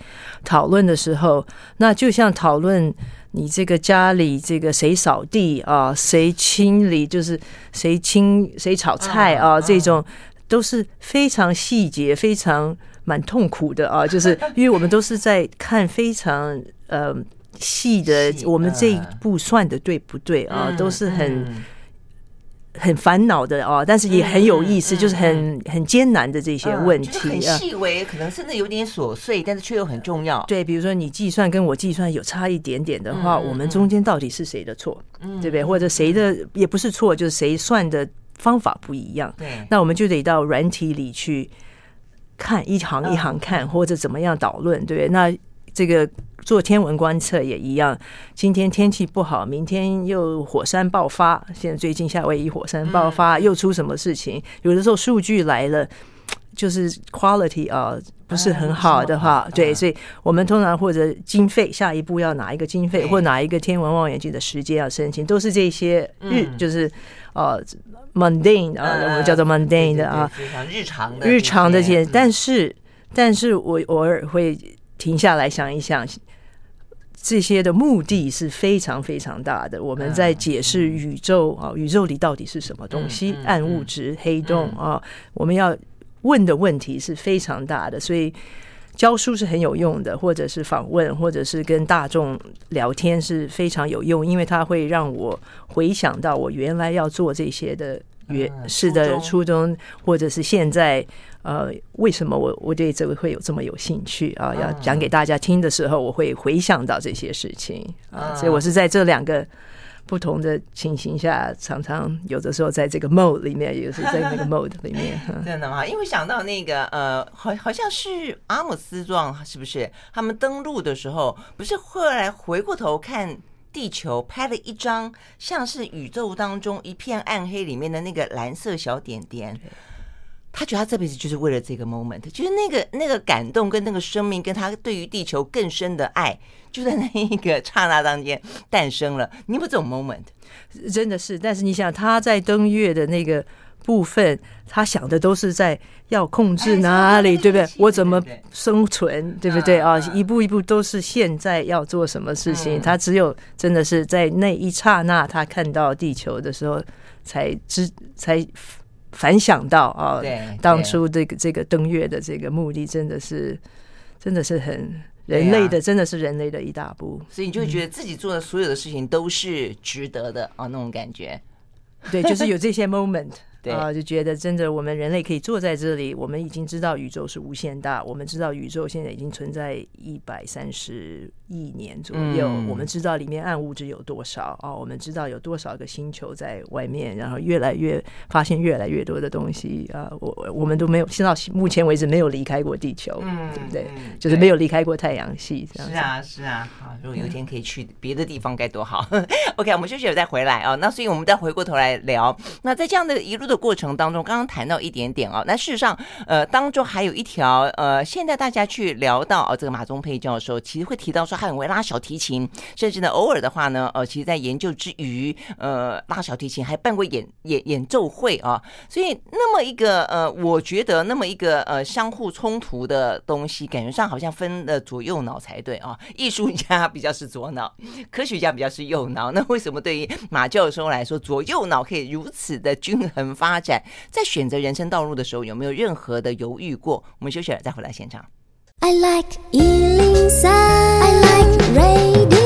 [0.46, 1.46] 讨论的时候，
[1.78, 2.94] 那就像讨论
[3.34, 7.40] 你这个家里这个谁扫地啊，谁清理，就是
[7.72, 10.04] 谁清谁炒菜啊，这种
[10.48, 14.06] 都是非常细节、非常蛮痛苦的啊。
[14.08, 17.16] 就是因为我们都是在看非常呃。
[17.60, 20.76] 细的，我们这一步算的对不对啊？
[20.76, 21.46] 都是很
[22.80, 30.44] 很烦恼的哦，但是也很有意思，就是很很艰难的这些问题，很细微，可能甚至有点琐碎，但是却又很重要。
[30.48, 35.00] 对，比如说你计算跟我计算有差一点点的话，我们中间到底是谁的错？
[35.42, 35.64] 对不对？
[35.64, 38.08] 或者谁的也不是错，就是谁算的
[38.40, 39.34] 方法不一样。
[39.38, 41.50] 对，那我们就得到软体里去
[42.38, 45.10] 看一行一行看，或者怎么样导论，对不对？
[45.10, 45.38] 那
[45.74, 46.10] 这个。
[46.44, 47.98] 做天文观测也一样，
[48.34, 51.44] 今天天气不好，明天又火山爆发。
[51.54, 54.42] 现在最近夏威夷火山爆发，又出什么事情？
[54.62, 55.88] 有的时候数据来了，
[56.56, 66.92] 就是 quality 啊不是很好的话，对，所以我们通常或者经费，下一步要哪一个经费，或哪一个天文望远镜的时间要申请，都是这些日，就是
[67.34, 67.62] 呃
[68.14, 72.06] mundane 啊，我们叫做 mundane 的啊，非常日常的日常的这些。
[72.06, 72.76] 但是，
[73.14, 74.58] 但是我偶尔会
[74.98, 76.06] 停下来想一想。
[77.24, 79.82] 这些的目的是非常非常大的。
[79.82, 83.34] 我们在解释宇宙啊，宇宙里到底是什么东西？
[83.46, 85.02] 暗物质、黑洞啊，
[85.34, 85.74] 我们要
[86.24, 87.98] 问的问题是非常大的。
[87.98, 88.32] 所以
[88.98, 92.38] 教书是很有用的，或者是访问，或者是跟大众
[92.70, 101.06] 聊天是非常有用，因为它会让我回想到我原来要做这些的原是的初衷，或者是现在。
[101.44, 104.56] 呃，为什么我我对这个会有这么有兴趣啊？
[104.56, 108.34] 要讲给大家听的时候，我会回想到这些事情啊。
[108.34, 109.46] 所以我是在这两个
[110.06, 115.20] 不同的情形下，常常有的时候在这个 mode 里面，有的时候在那个 mode 里面。
[115.46, 115.86] 真的吗？
[115.86, 119.92] 因为想到那个呃，好好像是阿姆斯壮，是不是？
[120.14, 123.38] 他们登陆的时候，不是后来回过头看
[123.74, 129.60] 地球，拍了一张像是宇宙当中一片暗黑里面的那个蓝色小点点。
[130.56, 136.40] 他觉得他这辈子就是为了这个 moment，就是那个那个感动跟那个生命，跟他对于地球更深的爱，
[136.72, 138.40] 就在那一个刹那当间
[138.70, 139.28] 诞生了。
[139.48, 140.22] 你有没有这种 moment？
[140.94, 143.44] 真的是，但是你想他在登月的那个
[143.84, 145.78] 部分，他想的都是在
[146.10, 147.68] 要控制哪里，对不对？
[147.80, 149.98] 我怎么生存，对不对啊？
[150.14, 152.80] 一步一步都是现在要做什么事情。
[152.80, 156.80] 他只有真的是在那一刹那，他看到地球的时候，
[157.24, 158.46] 才知才。
[159.14, 160.22] 反想到啊，
[160.62, 163.58] 当初这个这个登月的这个目的，真的是
[164.20, 167.22] 真的是很人类的，真的是人类的一大步。
[167.30, 171.40] 所以你就觉得自己做的所有的事情都是值得的啊，那种感觉。
[172.12, 173.32] 对，就是有这些 moment。
[173.72, 176.14] 啊，就觉得真的，我们人类可以坐在这里。
[176.14, 182.48] 我们已经知道宇宙是无限大，我们知道宇宙现在已经存在一百三十亿年左右。
[182.48, 184.78] 嗯、我们知道里面暗物质有多少哦？
[184.80, 190.12] 我们知道有多少个星球在外面，然后越来越发现越来越多的东西啊！
[190.20, 193.88] 我我们都没有，现到目前为止没有离开过地球，嗯、对不对？
[194.20, 195.68] 就是没有离开过太阳系。
[195.74, 196.70] 这样是啊，是啊。
[196.80, 199.04] 好，如果有一天可以去别的地方，该多好。
[199.58, 200.76] OK，我们休息了再回来啊。
[200.76, 202.36] 那所以我们再回过头来聊。
[202.62, 203.54] 那在这样的一路的。
[203.64, 218.62] 过程当中，刚刚谈到一点点啊，那事实上，呃，当中还有一条，呃，现在大家去聊到啊，这个马宗佩教授其实会提到说，说还很会拉小提琴，甚至呢偶尔的话呢，呃，其实在研究之余，呃，拉小提琴还办过演演演奏会啊。
[218.88, 225.98] 所以那么一个呃，我觉得那么一个呃相互冲突的东西，感觉上好像分了左右脑才对啊。
[226.16, 227.74] 艺术家比较是左脑，
[228.12, 229.32] 科学家比较是右脑。
[229.32, 233.82] 那为什么对于马教授来说，左右脑可以如此的均衡发展？
[234.12, 237.04] 在选择人生道路的时候，有没有任何的犹豫过？
[237.20, 238.24] 我们休息了再回来现场。
[238.86, 242.43] I like 103, I like radio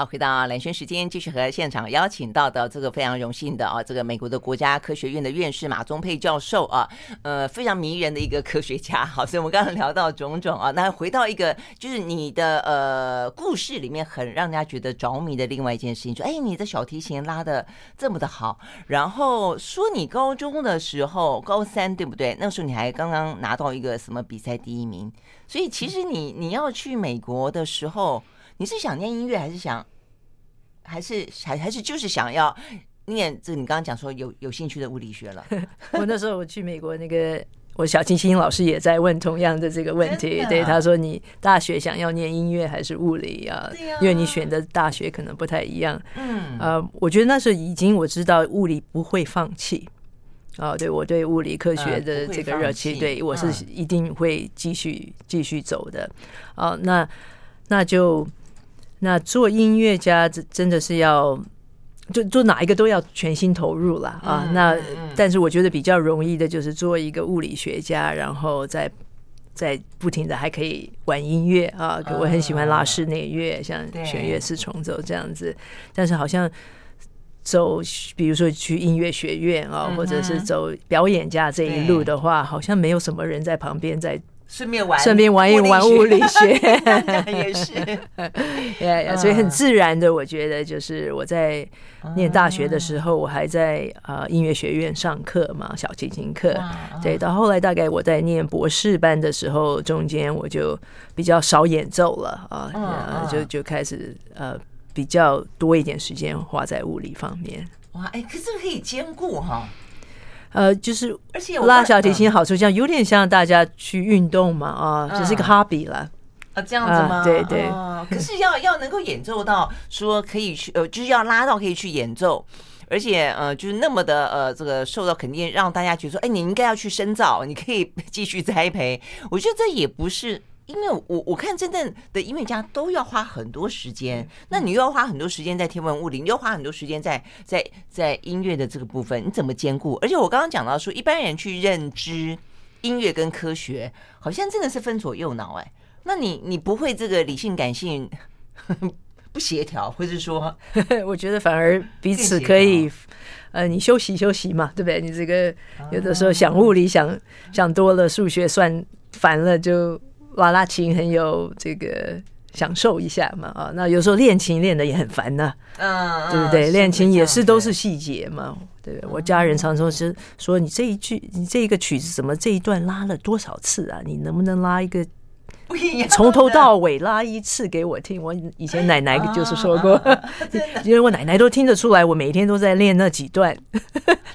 [0.00, 6.88] 好，回到蓝轩时间，继续和现场邀请到的这个非常荣幸的啊，这个美国的国家科学院的院士马宗沛教授啊，
[7.20, 9.04] 呃，非常迷人的一个科学家。
[9.04, 17.66] 好，所以我们刚刚聊到种种啊，那回到一个就是你的呃故事里面很让人家觉得着迷的另外一件事情，说，哎，你的小提琴拉的
[17.98, 22.34] 这么的好，然后说你高中的时候高三对不对？
[22.40, 25.12] 那个时候你还刚刚拿到一个什么比赛第一名，
[25.46, 28.22] 所以其实你你要去美国的时候。
[28.56, 29.86] 你是想念音乐，还是想，
[30.90, 32.54] 还是还还是就是想要
[33.06, 33.60] 念这个？
[33.60, 35.46] 你刚刚讲说有有兴趣的物理学了。
[35.94, 37.42] 我那时候我去美国，那个
[37.74, 40.44] 我小清新老师也在问同样的这个问题。
[40.48, 43.70] 对，他说，你大学想要念音乐还是物理啊？
[44.00, 46.00] 因为你选的大学可能不太一样。
[46.16, 49.88] 嗯，呃，我觉得那时候已经我知道物理不会放弃。
[50.58, 56.10] 哦，对，我对物理科学的这个热情，对我是一定会继续继续走的。
[56.56, 57.08] 哦，那
[57.68, 58.26] 那就。
[59.02, 61.42] 那做音乐家，真真的是要，
[62.12, 64.50] 就做哪一个都要全心投入了啊。
[64.52, 64.76] 那
[65.16, 68.90] 但是我觉得比较容易的就是做一个物理学家，然后再
[69.54, 71.98] 再不停的还可以玩音乐啊。
[72.20, 75.56] 我很喜欢拉室内乐，像弦乐四重奏这样子。
[75.94, 76.50] 但是好像
[77.42, 77.80] 走，
[78.14, 84.20] 比如说去音乐学院啊，或者是走表演家这一路的话，好像没有什么人在旁边在。
[84.52, 86.48] 顺便玩，顺便玩一玩物理学，
[87.30, 87.72] 也是，
[88.80, 91.64] 对，所以很自然的，我觉得就是我在
[92.16, 96.52] 念大学的时候，我还在呃音乐学院上课嘛，小提琴课。
[97.00, 100.76] 对，到后来大概我在念博士班的时候，中间我就
[101.14, 104.58] 比较少演奏了啊，就就开始呃
[104.92, 107.64] 比较多一点时间花在物理方面。
[107.92, 109.68] 哇，哎，可是可以兼顾哈。
[110.52, 116.08] 呃，就是而且拉小提琴好处，这样有点像大家去运动嘛，啊，只、是一个 hobby 了。
[116.54, 117.16] 啊，这样子吗？
[117.16, 118.06] 啊、对对、啊。
[118.10, 122.44] 可是要要能够演奏到说可以去，呃，就是要拉到可以去演奏，
[122.88, 129.00] 而且呃，就是那么的呃，这个受到肯定，让大家觉得说，哎，你应该要去深造，你可以继续栽培。
[129.30, 130.42] 我觉得这也不是。
[130.70, 139.94] 因为我我看真正的音乐家都要花很多时间，那你又要花很多时间在天文物理，你又花很多时间在在在音乐的这个部分，你怎么兼顾？
[139.96, 142.38] 而且我刚刚讲到说，一般人去认知
[142.82, 145.72] 音乐跟科学，好像真的是分左右脑哎。
[146.04, 148.08] 那你你不会这个理性感性
[149.32, 150.56] 不协调，或是说，
[151.06, 152.90] 我觉得反而彼此可以，
[153.52, 155.00] 呃，你休息休息嘛，对不对？
[155.00, 155.54] 你这个
[155.90, 157.18] 有的时候想物理想
[157.52, 160.00] 想多了，数学算烦了就。
[160.36, 162.20] 拉拉琴很有这个
[162.54, 166.70] 享受一下嘛啊，那有时候练琴练的也很烦呐，嗯，对不对？
[166.70, 169.10] 练琴也是都是细节嘛，对不对？
[169.10, 174.00] 我家人常说是说，你这一句你这一个曲子怎么这一段拉了多少次啊？
[174.04, 175.06] 你能不能拉一个？
[176.08, 180.00] 从头到尾拉一次给我听，我以前奶奶就是说过，
[180.84, 183.56] 因为我奶奶都听得出来，我每天都在练那几段，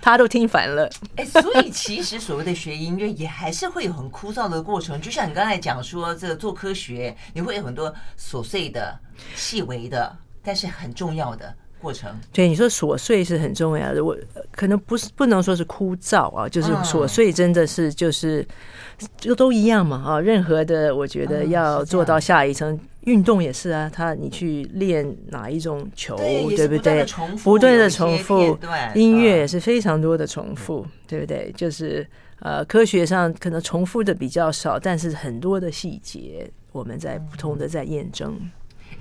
[0.01, 0.89] 她都听烦了。
[1.15, 4.99] 哎，所以其实所谓的学音乐，也还是会有很枯燥的过程。
[5.01, 8.97] 就像你刚才讲说，这个做科学，你会有很多琐碎的、
[9.35, 11.53] 细微的，但是很重要的。
[11.81, 14.17] 过程对你说琐碎是很重要的，我
[14.51, 18.47] 可能不是不能说是枯燥啊，就是琐碎真的是就是
[19.17, 27.05] 就都一样嘛啊，任何的我觉得要做到下一层，运动也是啊，他你去练哪一种球，对不对？
[27.43, 28.57] 不断的重复，
[28.93, 31.51] 音乐也是非常多的重复，对不对？
[31.55, 32.05] 就是
[32.39, 38.37] 呃，科学上可能重复的比较少，但是很多的细节我们在不同的在验证。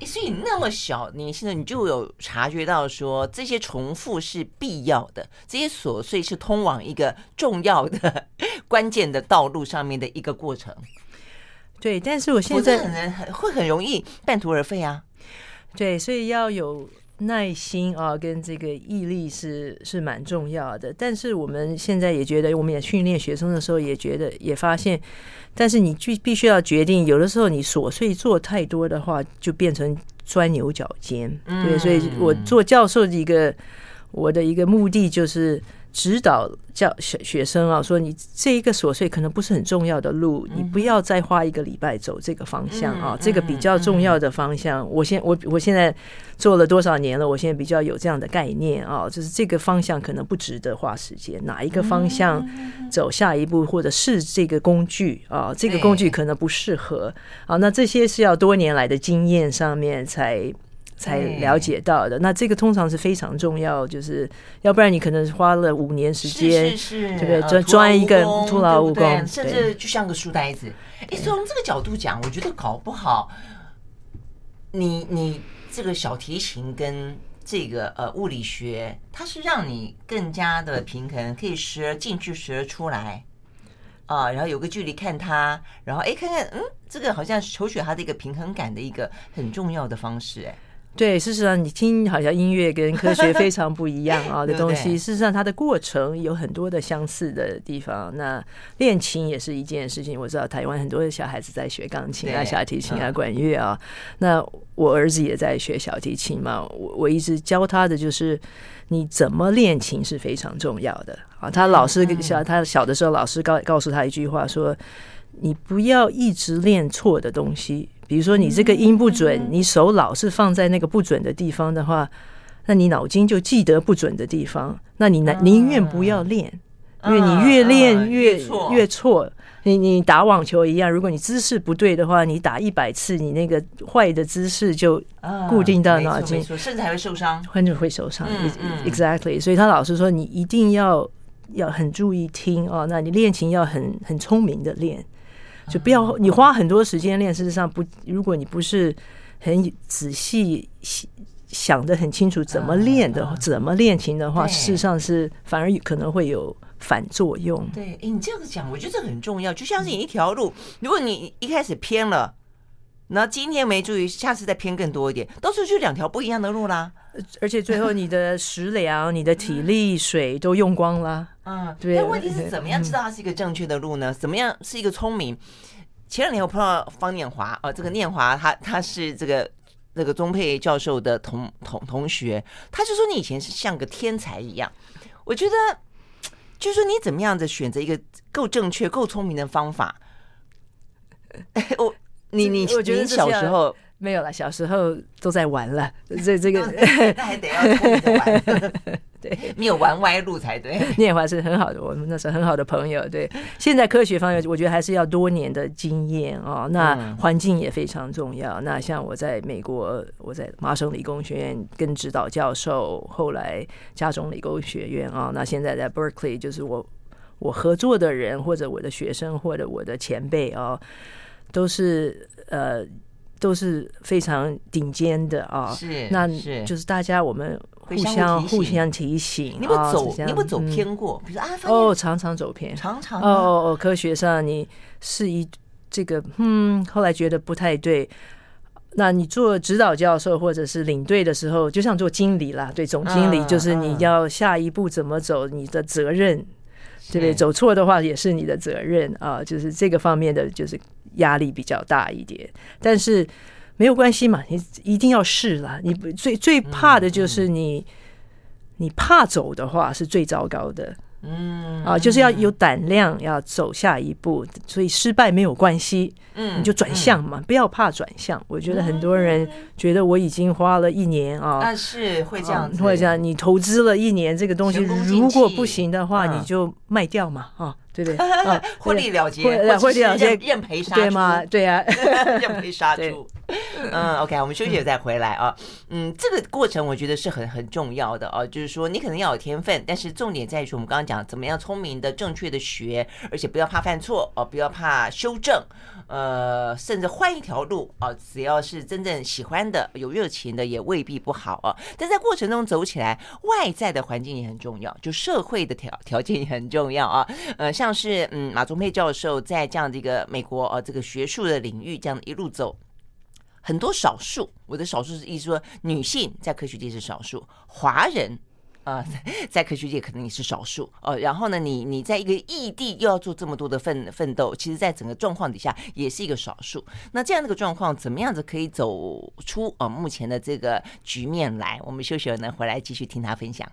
[0.05, 8.27] 所以那么小年轻的你就有察觉到说，这些重复是必要的，这些琐碎是通往一个重要的
[8.68, 10.75] 关键的道路上面的一个过程。
[11.81, 15.03] 对，但是我现在很很会很容易半途而废啊。
[15.77, 20.92] 对，所以要有耐心啊，跟这个毅力是是蛮重要的。
[20.96, 25.01] 但是我们现在也觉得，我们也训练学生的时候也觉得也发现。
[25.55, 31.30] 但是你必必须要决定，有的时候你琐碎做太多的话，就变成钻牛角尖。
[31.47, 33.55] 对，所以我做教授的一个
[34.11, 35.62] 我的一个目的就是
[35.95, 44.84] 指导教学学生啊，说你这一个琐碎可能不是很重要的路，你不要再花一个礼拜走这个方向啊，这个比较重要的方向。
[44.90, 45.95] 我现我我现在
[46.36, 47.26] 做了多少年了？
[47.26, 52.45] 我现在比较有这样的概念啊，就是这个方向可能不值得花时间，哪一个方向
[52.90, 57.14] 走下一步，或者是这个工具啊，这个工具可能不适合
[57.47, 57.57] 啊。
[57.59, 60.53] 那这些是要多年来的经验上面才。
[61.05, 64.26] 才了解到的，那这个通常是非常重要，就是
[64.62, 67.42] 要不然你可能花了五年时间，是是是对不对？
[67.42, 70.72] 专专一个徒劳无功，甚至就像个书呆子。
[71.11, 73.30] 哎，从这个角度讲，我觉得搞不好，
[74.72, 83.22] 你你这个小提琴跟这个呃物理学，它是让你更加的平衡，可以时而进去，时而出来
[84.07, 90.57] 啊，然后有个距离看它，然后哎看看，嗯，这个好像求取它的一个平衡感的一个很重要的方式，哎。
[90.97, 98.16] 对，事实上你听好像音乐跟科学 非常不一样啊的东西，事实上它的过程有很多的相似的地方。
[98.16, 98.40] 那
[98.78, 103.76] 练琴也是一件事情，我知道台湾很多的小孩子在学钢琴啊、小提琴啊、管乐啊。
[104.18, 104.40] 那
[104.76, 108.40] 我儿子也在学小提琴嘛，我我一直教他的就是
[108.88, 111.51] 你怎么练琴是非常重要的啊。
[111.51, 114.76] 他老师小他小的时候，老师告告诉他一句话说：
[115.40, 117.88] 你不要一直练错的东西。
[118.07, 122.09] 比如说你这个音不准，你手老是放在那个不准的地方的话，
[122.66, 124.78] 那你脑筋就记得不准的地方。
[124.96, 126.52] 那你宁宁愿不要练，
[127.05, 128.38] 因为你越练越
[128.70, 129.30] 越错。
[129.66, 135.02] 你你打网球一样，如果你姿势不对的话，你打一百次，你那个坏的姿势就
[135.48, 138.28] 固定到脑筋，甚至还会受伤，甚至会受伤。
[138.84, 141.09] Exactly，所以他老师说，你一定要
[141.55, 142.86] 要很注意听哦。
[142.86, 145.02] 那你练琴要很很聪明的练。
[145.68, 148.94] 就不要你花很多时间练，事实上不，如果你不是
[149.38, 150.68] 很仔细
[151.46, 157.66] 想的很清楚怎么练的，怎么练琴的话，事实上是反而可能会有反作用。
[157.72, 159.52] 对，哎，你这样子讲，我觉得这很重要。
[159.52, 162.34] 就像是你一条路，如果你一开始偏了，
[163.08, 166.92] 那今天没注意，下次再偏更多一点，到时候就两条不一样的路啦。
[167.40, 171.28] 而且最后你的食粮、 你的体力、水都用光了。
[171.45, 171.97] 嗯，对。
[171.97, 174.12] 但问题是怎么样知道它是一个正确的路呢？
[174.12, 175.36] 怎么样是一个聪明？
[176.09, 179.51] 前两年我碰到方念华啊，这个念华他他是这个
[179.95, 184.70] 那个钟佩教授的同同同学，他就说你以前是像个天才一样。
[185.24, 185.53] 我觉得
[186.59, 187.99] 就是说你怎么样子选择一个
[188.30, 189.97] 够正确、够聪明的方法。
[191.78, 191.95] 我
[192.30, 193.74] 你你我觉得你小时候。
[193.99, 195.90] 没有了，小时候都在玩了，
[196.22, 196.61] 这这个
[197.16, 197.61] 那还得要
[198.18, 198.72] 玩，
[199.20, 200.78] 对，没有玩歪路才对。
[200.99, 203.09] 念华是很好的，我们那是很好的朋友。
[203.09, 206.68] 对，现在科学方面，我觉得还是要多年的经验啊、哦。
[206.70, 208.61] 那环境也非常重要。
[208.61, 216.86] 那像我在美国，我在麻省理工学院跟指导教授，后来加州理工学院啊、哦，那现在在 Berkeley，就是我
[217.38, 220.80] 我合作的人或者我的学生或者我的前辈啊、哦，
[221.53, 222.84] 都是呃。
[223.41, 225.70] 都是非常顶尖的啊！
[225.74, 226.26] 是，那
[226.64, 229.59] 就是大家我们互相互相提醒。
[229.61, 234.66] 你不走，你不走偏过，比如啊，哦，常常走偏，常常哦哦，科学上你
[235.01, 235.47] 是一
[235.91, 238.09] 这个嗯，后来觉得不太对。
[238.97, 246.39] 那你做指导教授或者是领队的时候，就像做经理啦，对，总经理就是你要下一步怎么走，你的责任，
[247.11, 247.35] 对不对？
[247.35, 250.80] 走错的话也是你的责任啊，就是这个方面的就是。
[251.16, 252.48] 压力比较大一点，
[252.80, 253.26] 但是
[253.76, 255.80] 没有关系嘛，你一定要试了。
[255.82, 257.84] 你最最怕的就是你，
[258.76, 260.94] 你怕走的话是最糟糕的。
[261.26, 266.14] 嗯啊，就是要有胆量，要走下一步，所以失败没有关系。
[266.34, 268.38] 嗯，你就转向嘛，不要怕转向。
[268.46, 273.22] 我觉得很多人觉得我已经花了一年啊，但是会这样，会这样。
[273.22, 277.74] 你投资了一年这个东西，如果不行的话，你就卖掉嘛，啊。
[277.95, 278.16] 对对，
[278.78, 279.45] 婚礼了结，
[279.78, 281.45] 婚礼了结，认赔杀出，对吗？
[281.47, 281.82] 对呀，
[282.40, 283.26] 认赔杀猪。
[283.92, 285.55] 嗯，OK，我们休息了再回来啊。
[285.90, 295.62] 嗯，这个过程我觉得是很很重要的啊，就是说你可能要有天分，但是重点在于说我们刚刚讲怎么样聪明的、正确的学，而且不要怕犯错哦，不要怕修正，
[296.09, 301.76] 呃，甚至换一条路啊，只要是真正喜欢的、有热情的，也未必不好啊。
[301.99, 307.28] 但在过程中走起来，外在的环境也很重要，就社会的条条件也很重要啊。
[307.59, 307.84] 呃，像。
[307.85, 312.74] 像是嗯，马宗沛教授在这样的一个美国呃这个学术的领域，这样一路走，
[313.61, 318.39] 很多少数，我的少数是意思说，女性在科学界是少数，华人
[318.85, 319.05] 啊、
[319.51, 321.18] 在科学界可能也是少数哦、呃。
[321.18, 326.82] 然后呢，你你在一个异地又要做这么多的奋奋斗，其实在整个状况底下也是一个少数。
[327.12, 331.78] 那这样的一个状况，怎么样子可以走出、呃、目前的这个局面来？
[331.85, 333.70] 我们休息了呢，回来继续听他分享。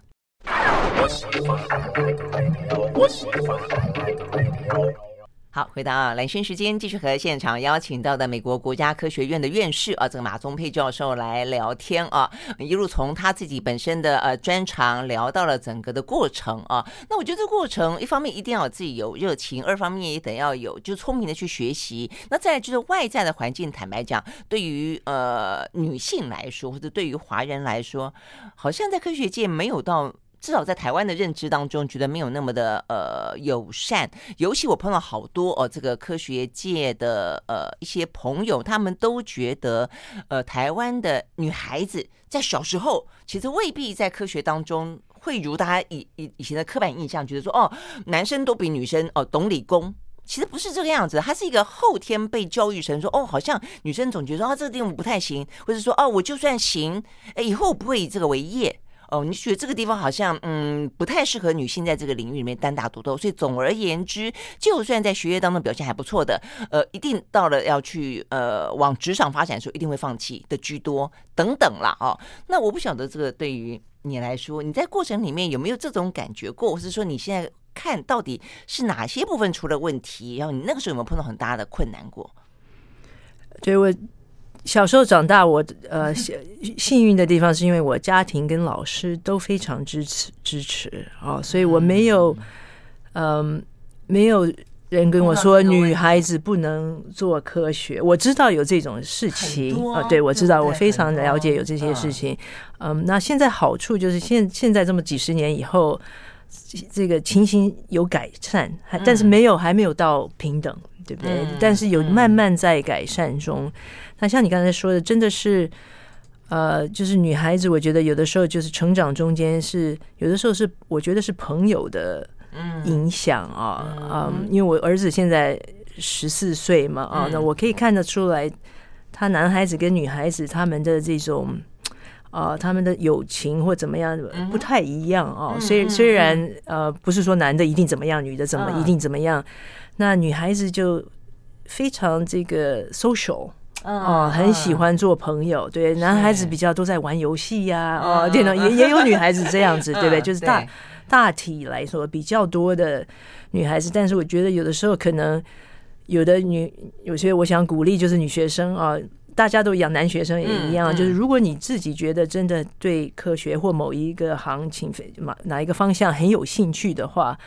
[5.53, 16.89] 好，回到蓝轩时间，继续和现场邀请到的美国国家科学院的院士啊，这个马宗沛教授来聊天啊，一路从他自己本身的呃专长聊到了整个的过程啊。
[17.09, 22.09] 那我觉得这个过程，一方面一定要自己有热情，二方面也得要有就聪明的去学习。
[22.29, 28.13] 那再来就是外在的环境，坦白讲，对于呃女性来说，或者对于华人来说，
[28.55, 30.13] 好像在科学界没有到。
[30.41, 34.09] 至少在台湾的认知当中，觉得没有那么的呃友善。
[34.37, 39.87] 尤其我碰到好多哦，这个科学界的呃一些朋友，他们都觉得
[40.29, 47.71] 呃台湾的女孩子在小时候其实未必在科学当中会如大家以以以前的刻板印象觉得说哦，
[48.07, 49.93] 男生都比女生哦懂理工，
[50.25, 51.19] 其实不是这个样子。
[51.19, 57.03] 它是一个后天被教育成说哦，好像女生总觉得啊这个地方不太行，或者说哦我就算行，
[57.35, 58.81] 哎以后我不会以这个为业。
[59.12, 66.41] 哦，你觉得这个地方好像嗯不太适合女性在这个领域里面单打独斗，所以总而言之，就算在学业当中表现还不错的，
[66.72, 71.95] 呃，一定到了要去呃往职场发展的时候，一定会放弃的居多等等啦。
[71.99, 72.18] 哦。
[72.47, 82.34] 那我不晓得这个对于你来说，你在过程里面有没有这种感觉过，或是说你现在看到底是哪些部分出了问题，然后你那个时候有没有碰到很大的困难过？
[83.62, 83.93] 对我。
[84.64, 86.36] 小时候长大，我呃幸
[86.78, 92.36] 幸运的地方是因为我家庭跟老师都非常支持支持啊、哦，所以我没有
[93.14, 93.62] 嗯、呃、
[94.05, 94.51] 没有
[94.89, 98.01] 人跟我说女孩子不能做科学。
[98.01, 102.38] 我知道有这种事情啊、呃，对，我知道，我非常了解有这些事情。
[102.80, 105.99] 嗯，那现在好处就是现现在这么几十年以后，
[106.91, 110.76] 这个情形有改善，还但是没有还没有到平等，
[111.08, 111.45] 对不对？
[111.60, 113.72] 但是有慢慢在改善中。
[114.20, 115.70] 那像你刚才说的，真的是，
[116.49, 122.30] 呃，就是女孩子，我觉得有的时候就是成长中间是有的时候是，我觉得是朋友的
[122.86, 125.60] 影响啊，嗯，嗯，因为我儿子现在
[125.97, 128.49] 十四岁嘛，啊，那我可以看得出来，
[129.12, 131.60] 他男孩子跟女孩子他们的这种，
[132.32, 134.17] 啊，他们的友情或怎么样
[134.49, 135.55] 不太一样哦。
[135.59, 139.43] 虽虽然呃，不是说男的一定怎么样，女的怎么一定怎么样，
[139.97, 141.03] 那女孩子就
[141.65, 143.51] 非常这个 social。
[143.84, 150.21] 哦，很喜欢做朋友，对，男孩子比较都在玩游戏呀，哦，电脑也也有女孩子这样子，对不对？
[150.21, 150.63] 就是大
[151.09, 153.03] 大体来说比较多的
[153.49, 155.43] 女孩子，但是我觉得有的时候可能
[156.05, 156.71] 有的女，
[157.03, 158.95] 有些我想鼓励就是女学生啊，
[159.36, 167.38] 大家都一样，男学生也一样，就是如果你自己觉得真的对科学或某一个行情哪哪一个方向很有兴趣的话，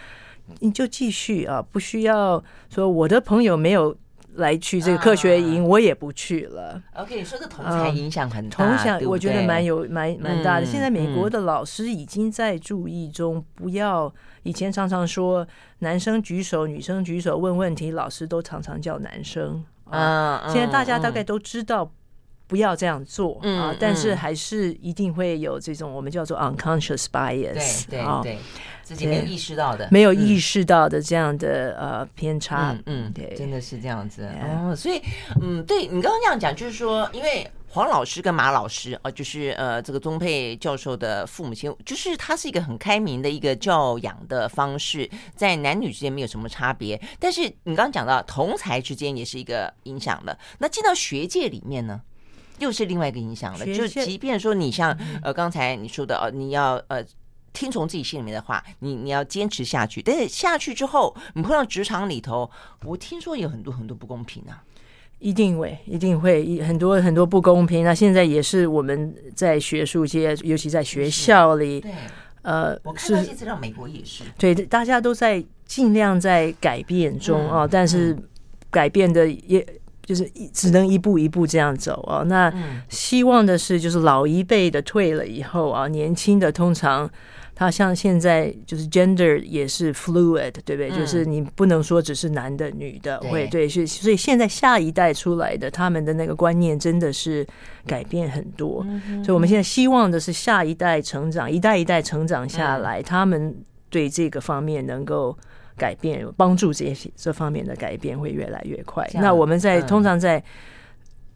[0.60, 3.96] 你就继续啊，不需要说我的朋友没有。
[4.36, 6.82] 来去这个科学营，我也不去了。
[6.94, 10.66] OK，你说的同才影响很大，同侪我觉得蛮有蛮蛮大的。
[10.66, 14.12] 现在美国的老师已经在注意中，不要
[14.42, 15.46] 以前常常说
[15.78, 20.44] 男生举手、女生举手问问题，老师都常常叫男生啊。
[20.48, 21.90] 现在大家大概都知道
[22.46, 28.38] 不要这样做啊，但是还是一定会有这种我们叫做 unconscious bias，对对对。
[28.84, 34.76] 自己没有意识到的，没有意识到的这样的呃偏差，嗯，嗯对，真的是这样子哦。
[34.76, 35.00] 所以，
[35.40, 47.02] 嗯，对你刚刚那样讲，就是说，因为黄老师跟马老师啊，就是呃，这个宗沛教授的父母亲，就是他是一个很开明的一个教养的方式，在男女之间没有什么差别。
[47.18, 52.00] 但是你刚刚讲到同才之间也是一个影响的，那进到学界里面呢，
[52.60, 53.66] 又是另外一个影响了。
[53.66, 57.04] 就即便说你像呃刚才你说的哦，你要呃。
[57.52, 60.02] 听从自己心里面的话，你你要坚持下去。
[60.02, 62.50] 但是下去之后，你碰到职场里头，
[62.82, 64.64] 我听说有很多很多不公平啊，
[65.24, 67.82] 一定会，一定会很多很多不公平。
[67.82, 71.90] 那现在也是我们在学术界，尤其在学校里，对，
[72.42, 78.14] 呃，我看到一美国也是，对，大家都在尽量在改变中啊，但是
[78.68, 79.66] 改变的也
[80.04, 82.22] 就是只能一步一步这样走啊。
[82.26, 82.52] 那
[82.90, 87.10] 希望的是，就是老一辈的退了以后啊，年轻的通常。
[87.56, 90.90] 他像现在就是 gender 也是 fluid，对不对？
[90.90, 97.46] 嗯、就是你不能说只是男的、女的，会对，是所以现在下一代出来的他们的那个观念真的是
[97.86, 98.84] 改变很多。
[98.88, 103.54] 嗯、所以我们现在希望的是下一代成长，一代一代成长下来，嗯、他们
[103.88, 105.38] 对这个方面能够
[105.76, 109.08] 改变，帮助这些这方面的改变会越来越快。
[109.14, 110.42] 那我们在、嗯、通常在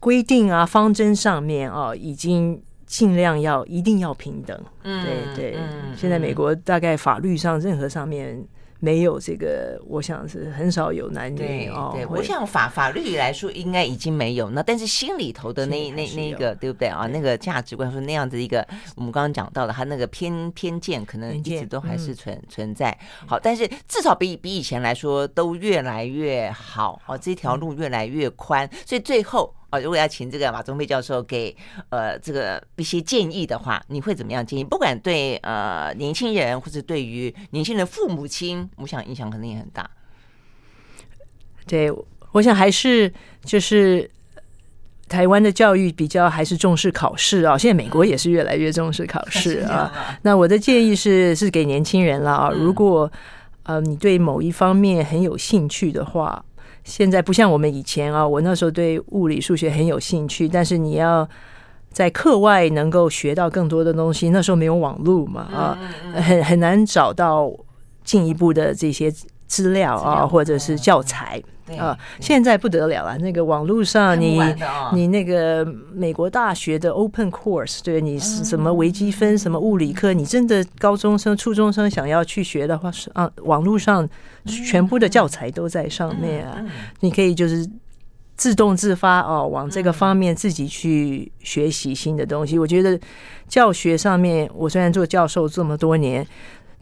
[0.01, 2.61] 规定啊、方针上面啊，已经。
[2.89, 5.59] 尽量要一定要平等，嗯对对。
[5.95, 8.43] 现在美国大概法律上任何上面
[8.79, 11.91] 没有这个，我想是很少有男女对哦。
[11.93, 17.05] 对，我想法法律来说应该已经没有，那但是心里头的那那那个对不对啊？
[17.05, 22.97] 那个价值观说那样子一个，我们刚刚讲到的，他那个偏偏见可能一直都还是存存在。
[23.27, 29.53] 好，但是至少比比以前来说都越来越好哦，这条路越来越宽，所以最后。
[29.71, 31.55] 哦，如果要请这个马宗沛教授给
[31.89, 34.63] 呃这个一些建议的话，你会怎么样建议？
[34.63, 39.87] 不管对呃年轻人，或者对于年轻人父母亲，我想影响肯定也很大。
[41.67, 41.91] 对，
[42.31, 43.13] 我想还是
[43.43, 44.09] 就是
[45.07, 47.55] 台湾的教育比较还是重视考试啊。
[47.55, 50.17] 现在美国也是越来越重视考 试啊。
[50.23, 52.49] 那我的建议是是给年轻人了啊。
[52.49, 53.11] 如果
[53.63, 56.43] 呃你对某一方面很有兴趣的话。
[56.89, 61.29] 现在不像我们以前啊，我那时候对物理、数学很有兴趣，但是你要
[61.91, 64.29] 在课外能够学到更多的东西。
[64.29, 65.77] 那时候没有网络嘛，啊，
[66.13, 67.49] 很很难找到
[68.03, 69.13] 进一步的这些
[69.45, 71.41] 资料啊，或者是教材。
[71.77, 73.17] 啊，现在不得了了！
[73.19, 74.55] 那个网络上你，你
[74.93, 84.07] 你那个美国大学的 Open Course，对，你是什么微积分、什么物理课，你真的高中生、初中生想要去学的话，是啊，网络上
[84.45, 86.63] 全部的教材都在上面啊，
[87.01, 87.67] 你可以就是
[88.35, 92.57] 自动自发哦，往这个方面自己去学习新的东西。
[92.57, 92.99] 我觉得
[93.47, 96.25] 教学上面，我虽然做教授这么多年，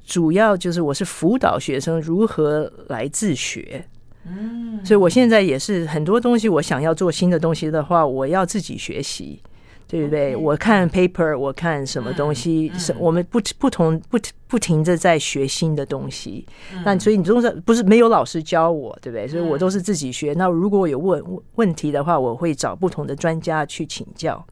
[0.05, 3.83] 主要就是我是辅导学生如何来自学。
[4.27, 9.41] 嗯，所以我现在也是很多东西，我想要做新的东西的话，我要自己学习，
[9.87, 10.39] 对不对？Okay.
[10.39, 16.45] 我看 paper，我看什么东西，是、嗯、我们不不同不不停的在学新的东西。
[16.73, 19.27] 嗯、那所以你总是不是没有老师教我，对不对？
[19.27, 20.33] 所以我都是自己学。
[20.33, 21.23] 那如果有问
[21.55, 24.45] 问题的话，我会找不同的专家去请教。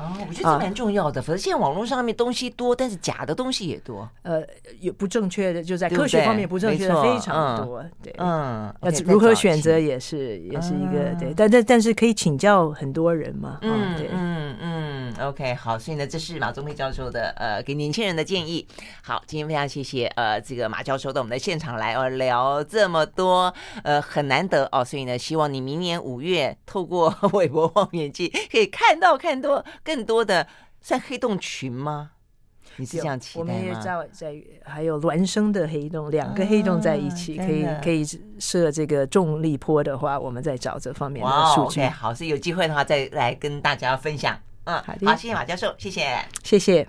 [0.00, 1.20] 哦，我觉得这蛮重要的。
[1.20, 4.08] 反正现在网络上面东西多，但是假的东西也多。
[4.22, 4.42] 呃，
[4.80, 7.84] 有不正确的，就在科学方面不正确的非常多。
[8.02, 13.58] 对，嗯，那如何选择也是也是一个对，但但但是可以请教很多人嘛。
[13.60, 18.66] 嗯，对，嗯嗯，OK，好，所以呢，这是马宗沛教授的呃给年轻人的建议。
[19.02, 29.62] 好，今天非常谢谢呃这个马教授到我们的现场来哦聊这么多，呃很难得哦，所以呢，希望你明年五月透过 韦伯望远镜可以看到看多。
[29.90, 30.46] 更多的
[30.80, 32.12] 算黑洞群吗？
[32.76, 33.52] 你是这样期待吗？
[33.52, 38.04] 我们也在在还有孪生的黑洞，两个黑洞在一起，啊、可以可以
[38.38, 41.80] 设这个重力波的话，我们再找这方面的数据。
[41.80, 44.38] Okay, 好，所以有机会的话再来跟大家分享。
[44.64, 46.86] 嗯，好，的好，谢谢马教授，谢谢，谢谢。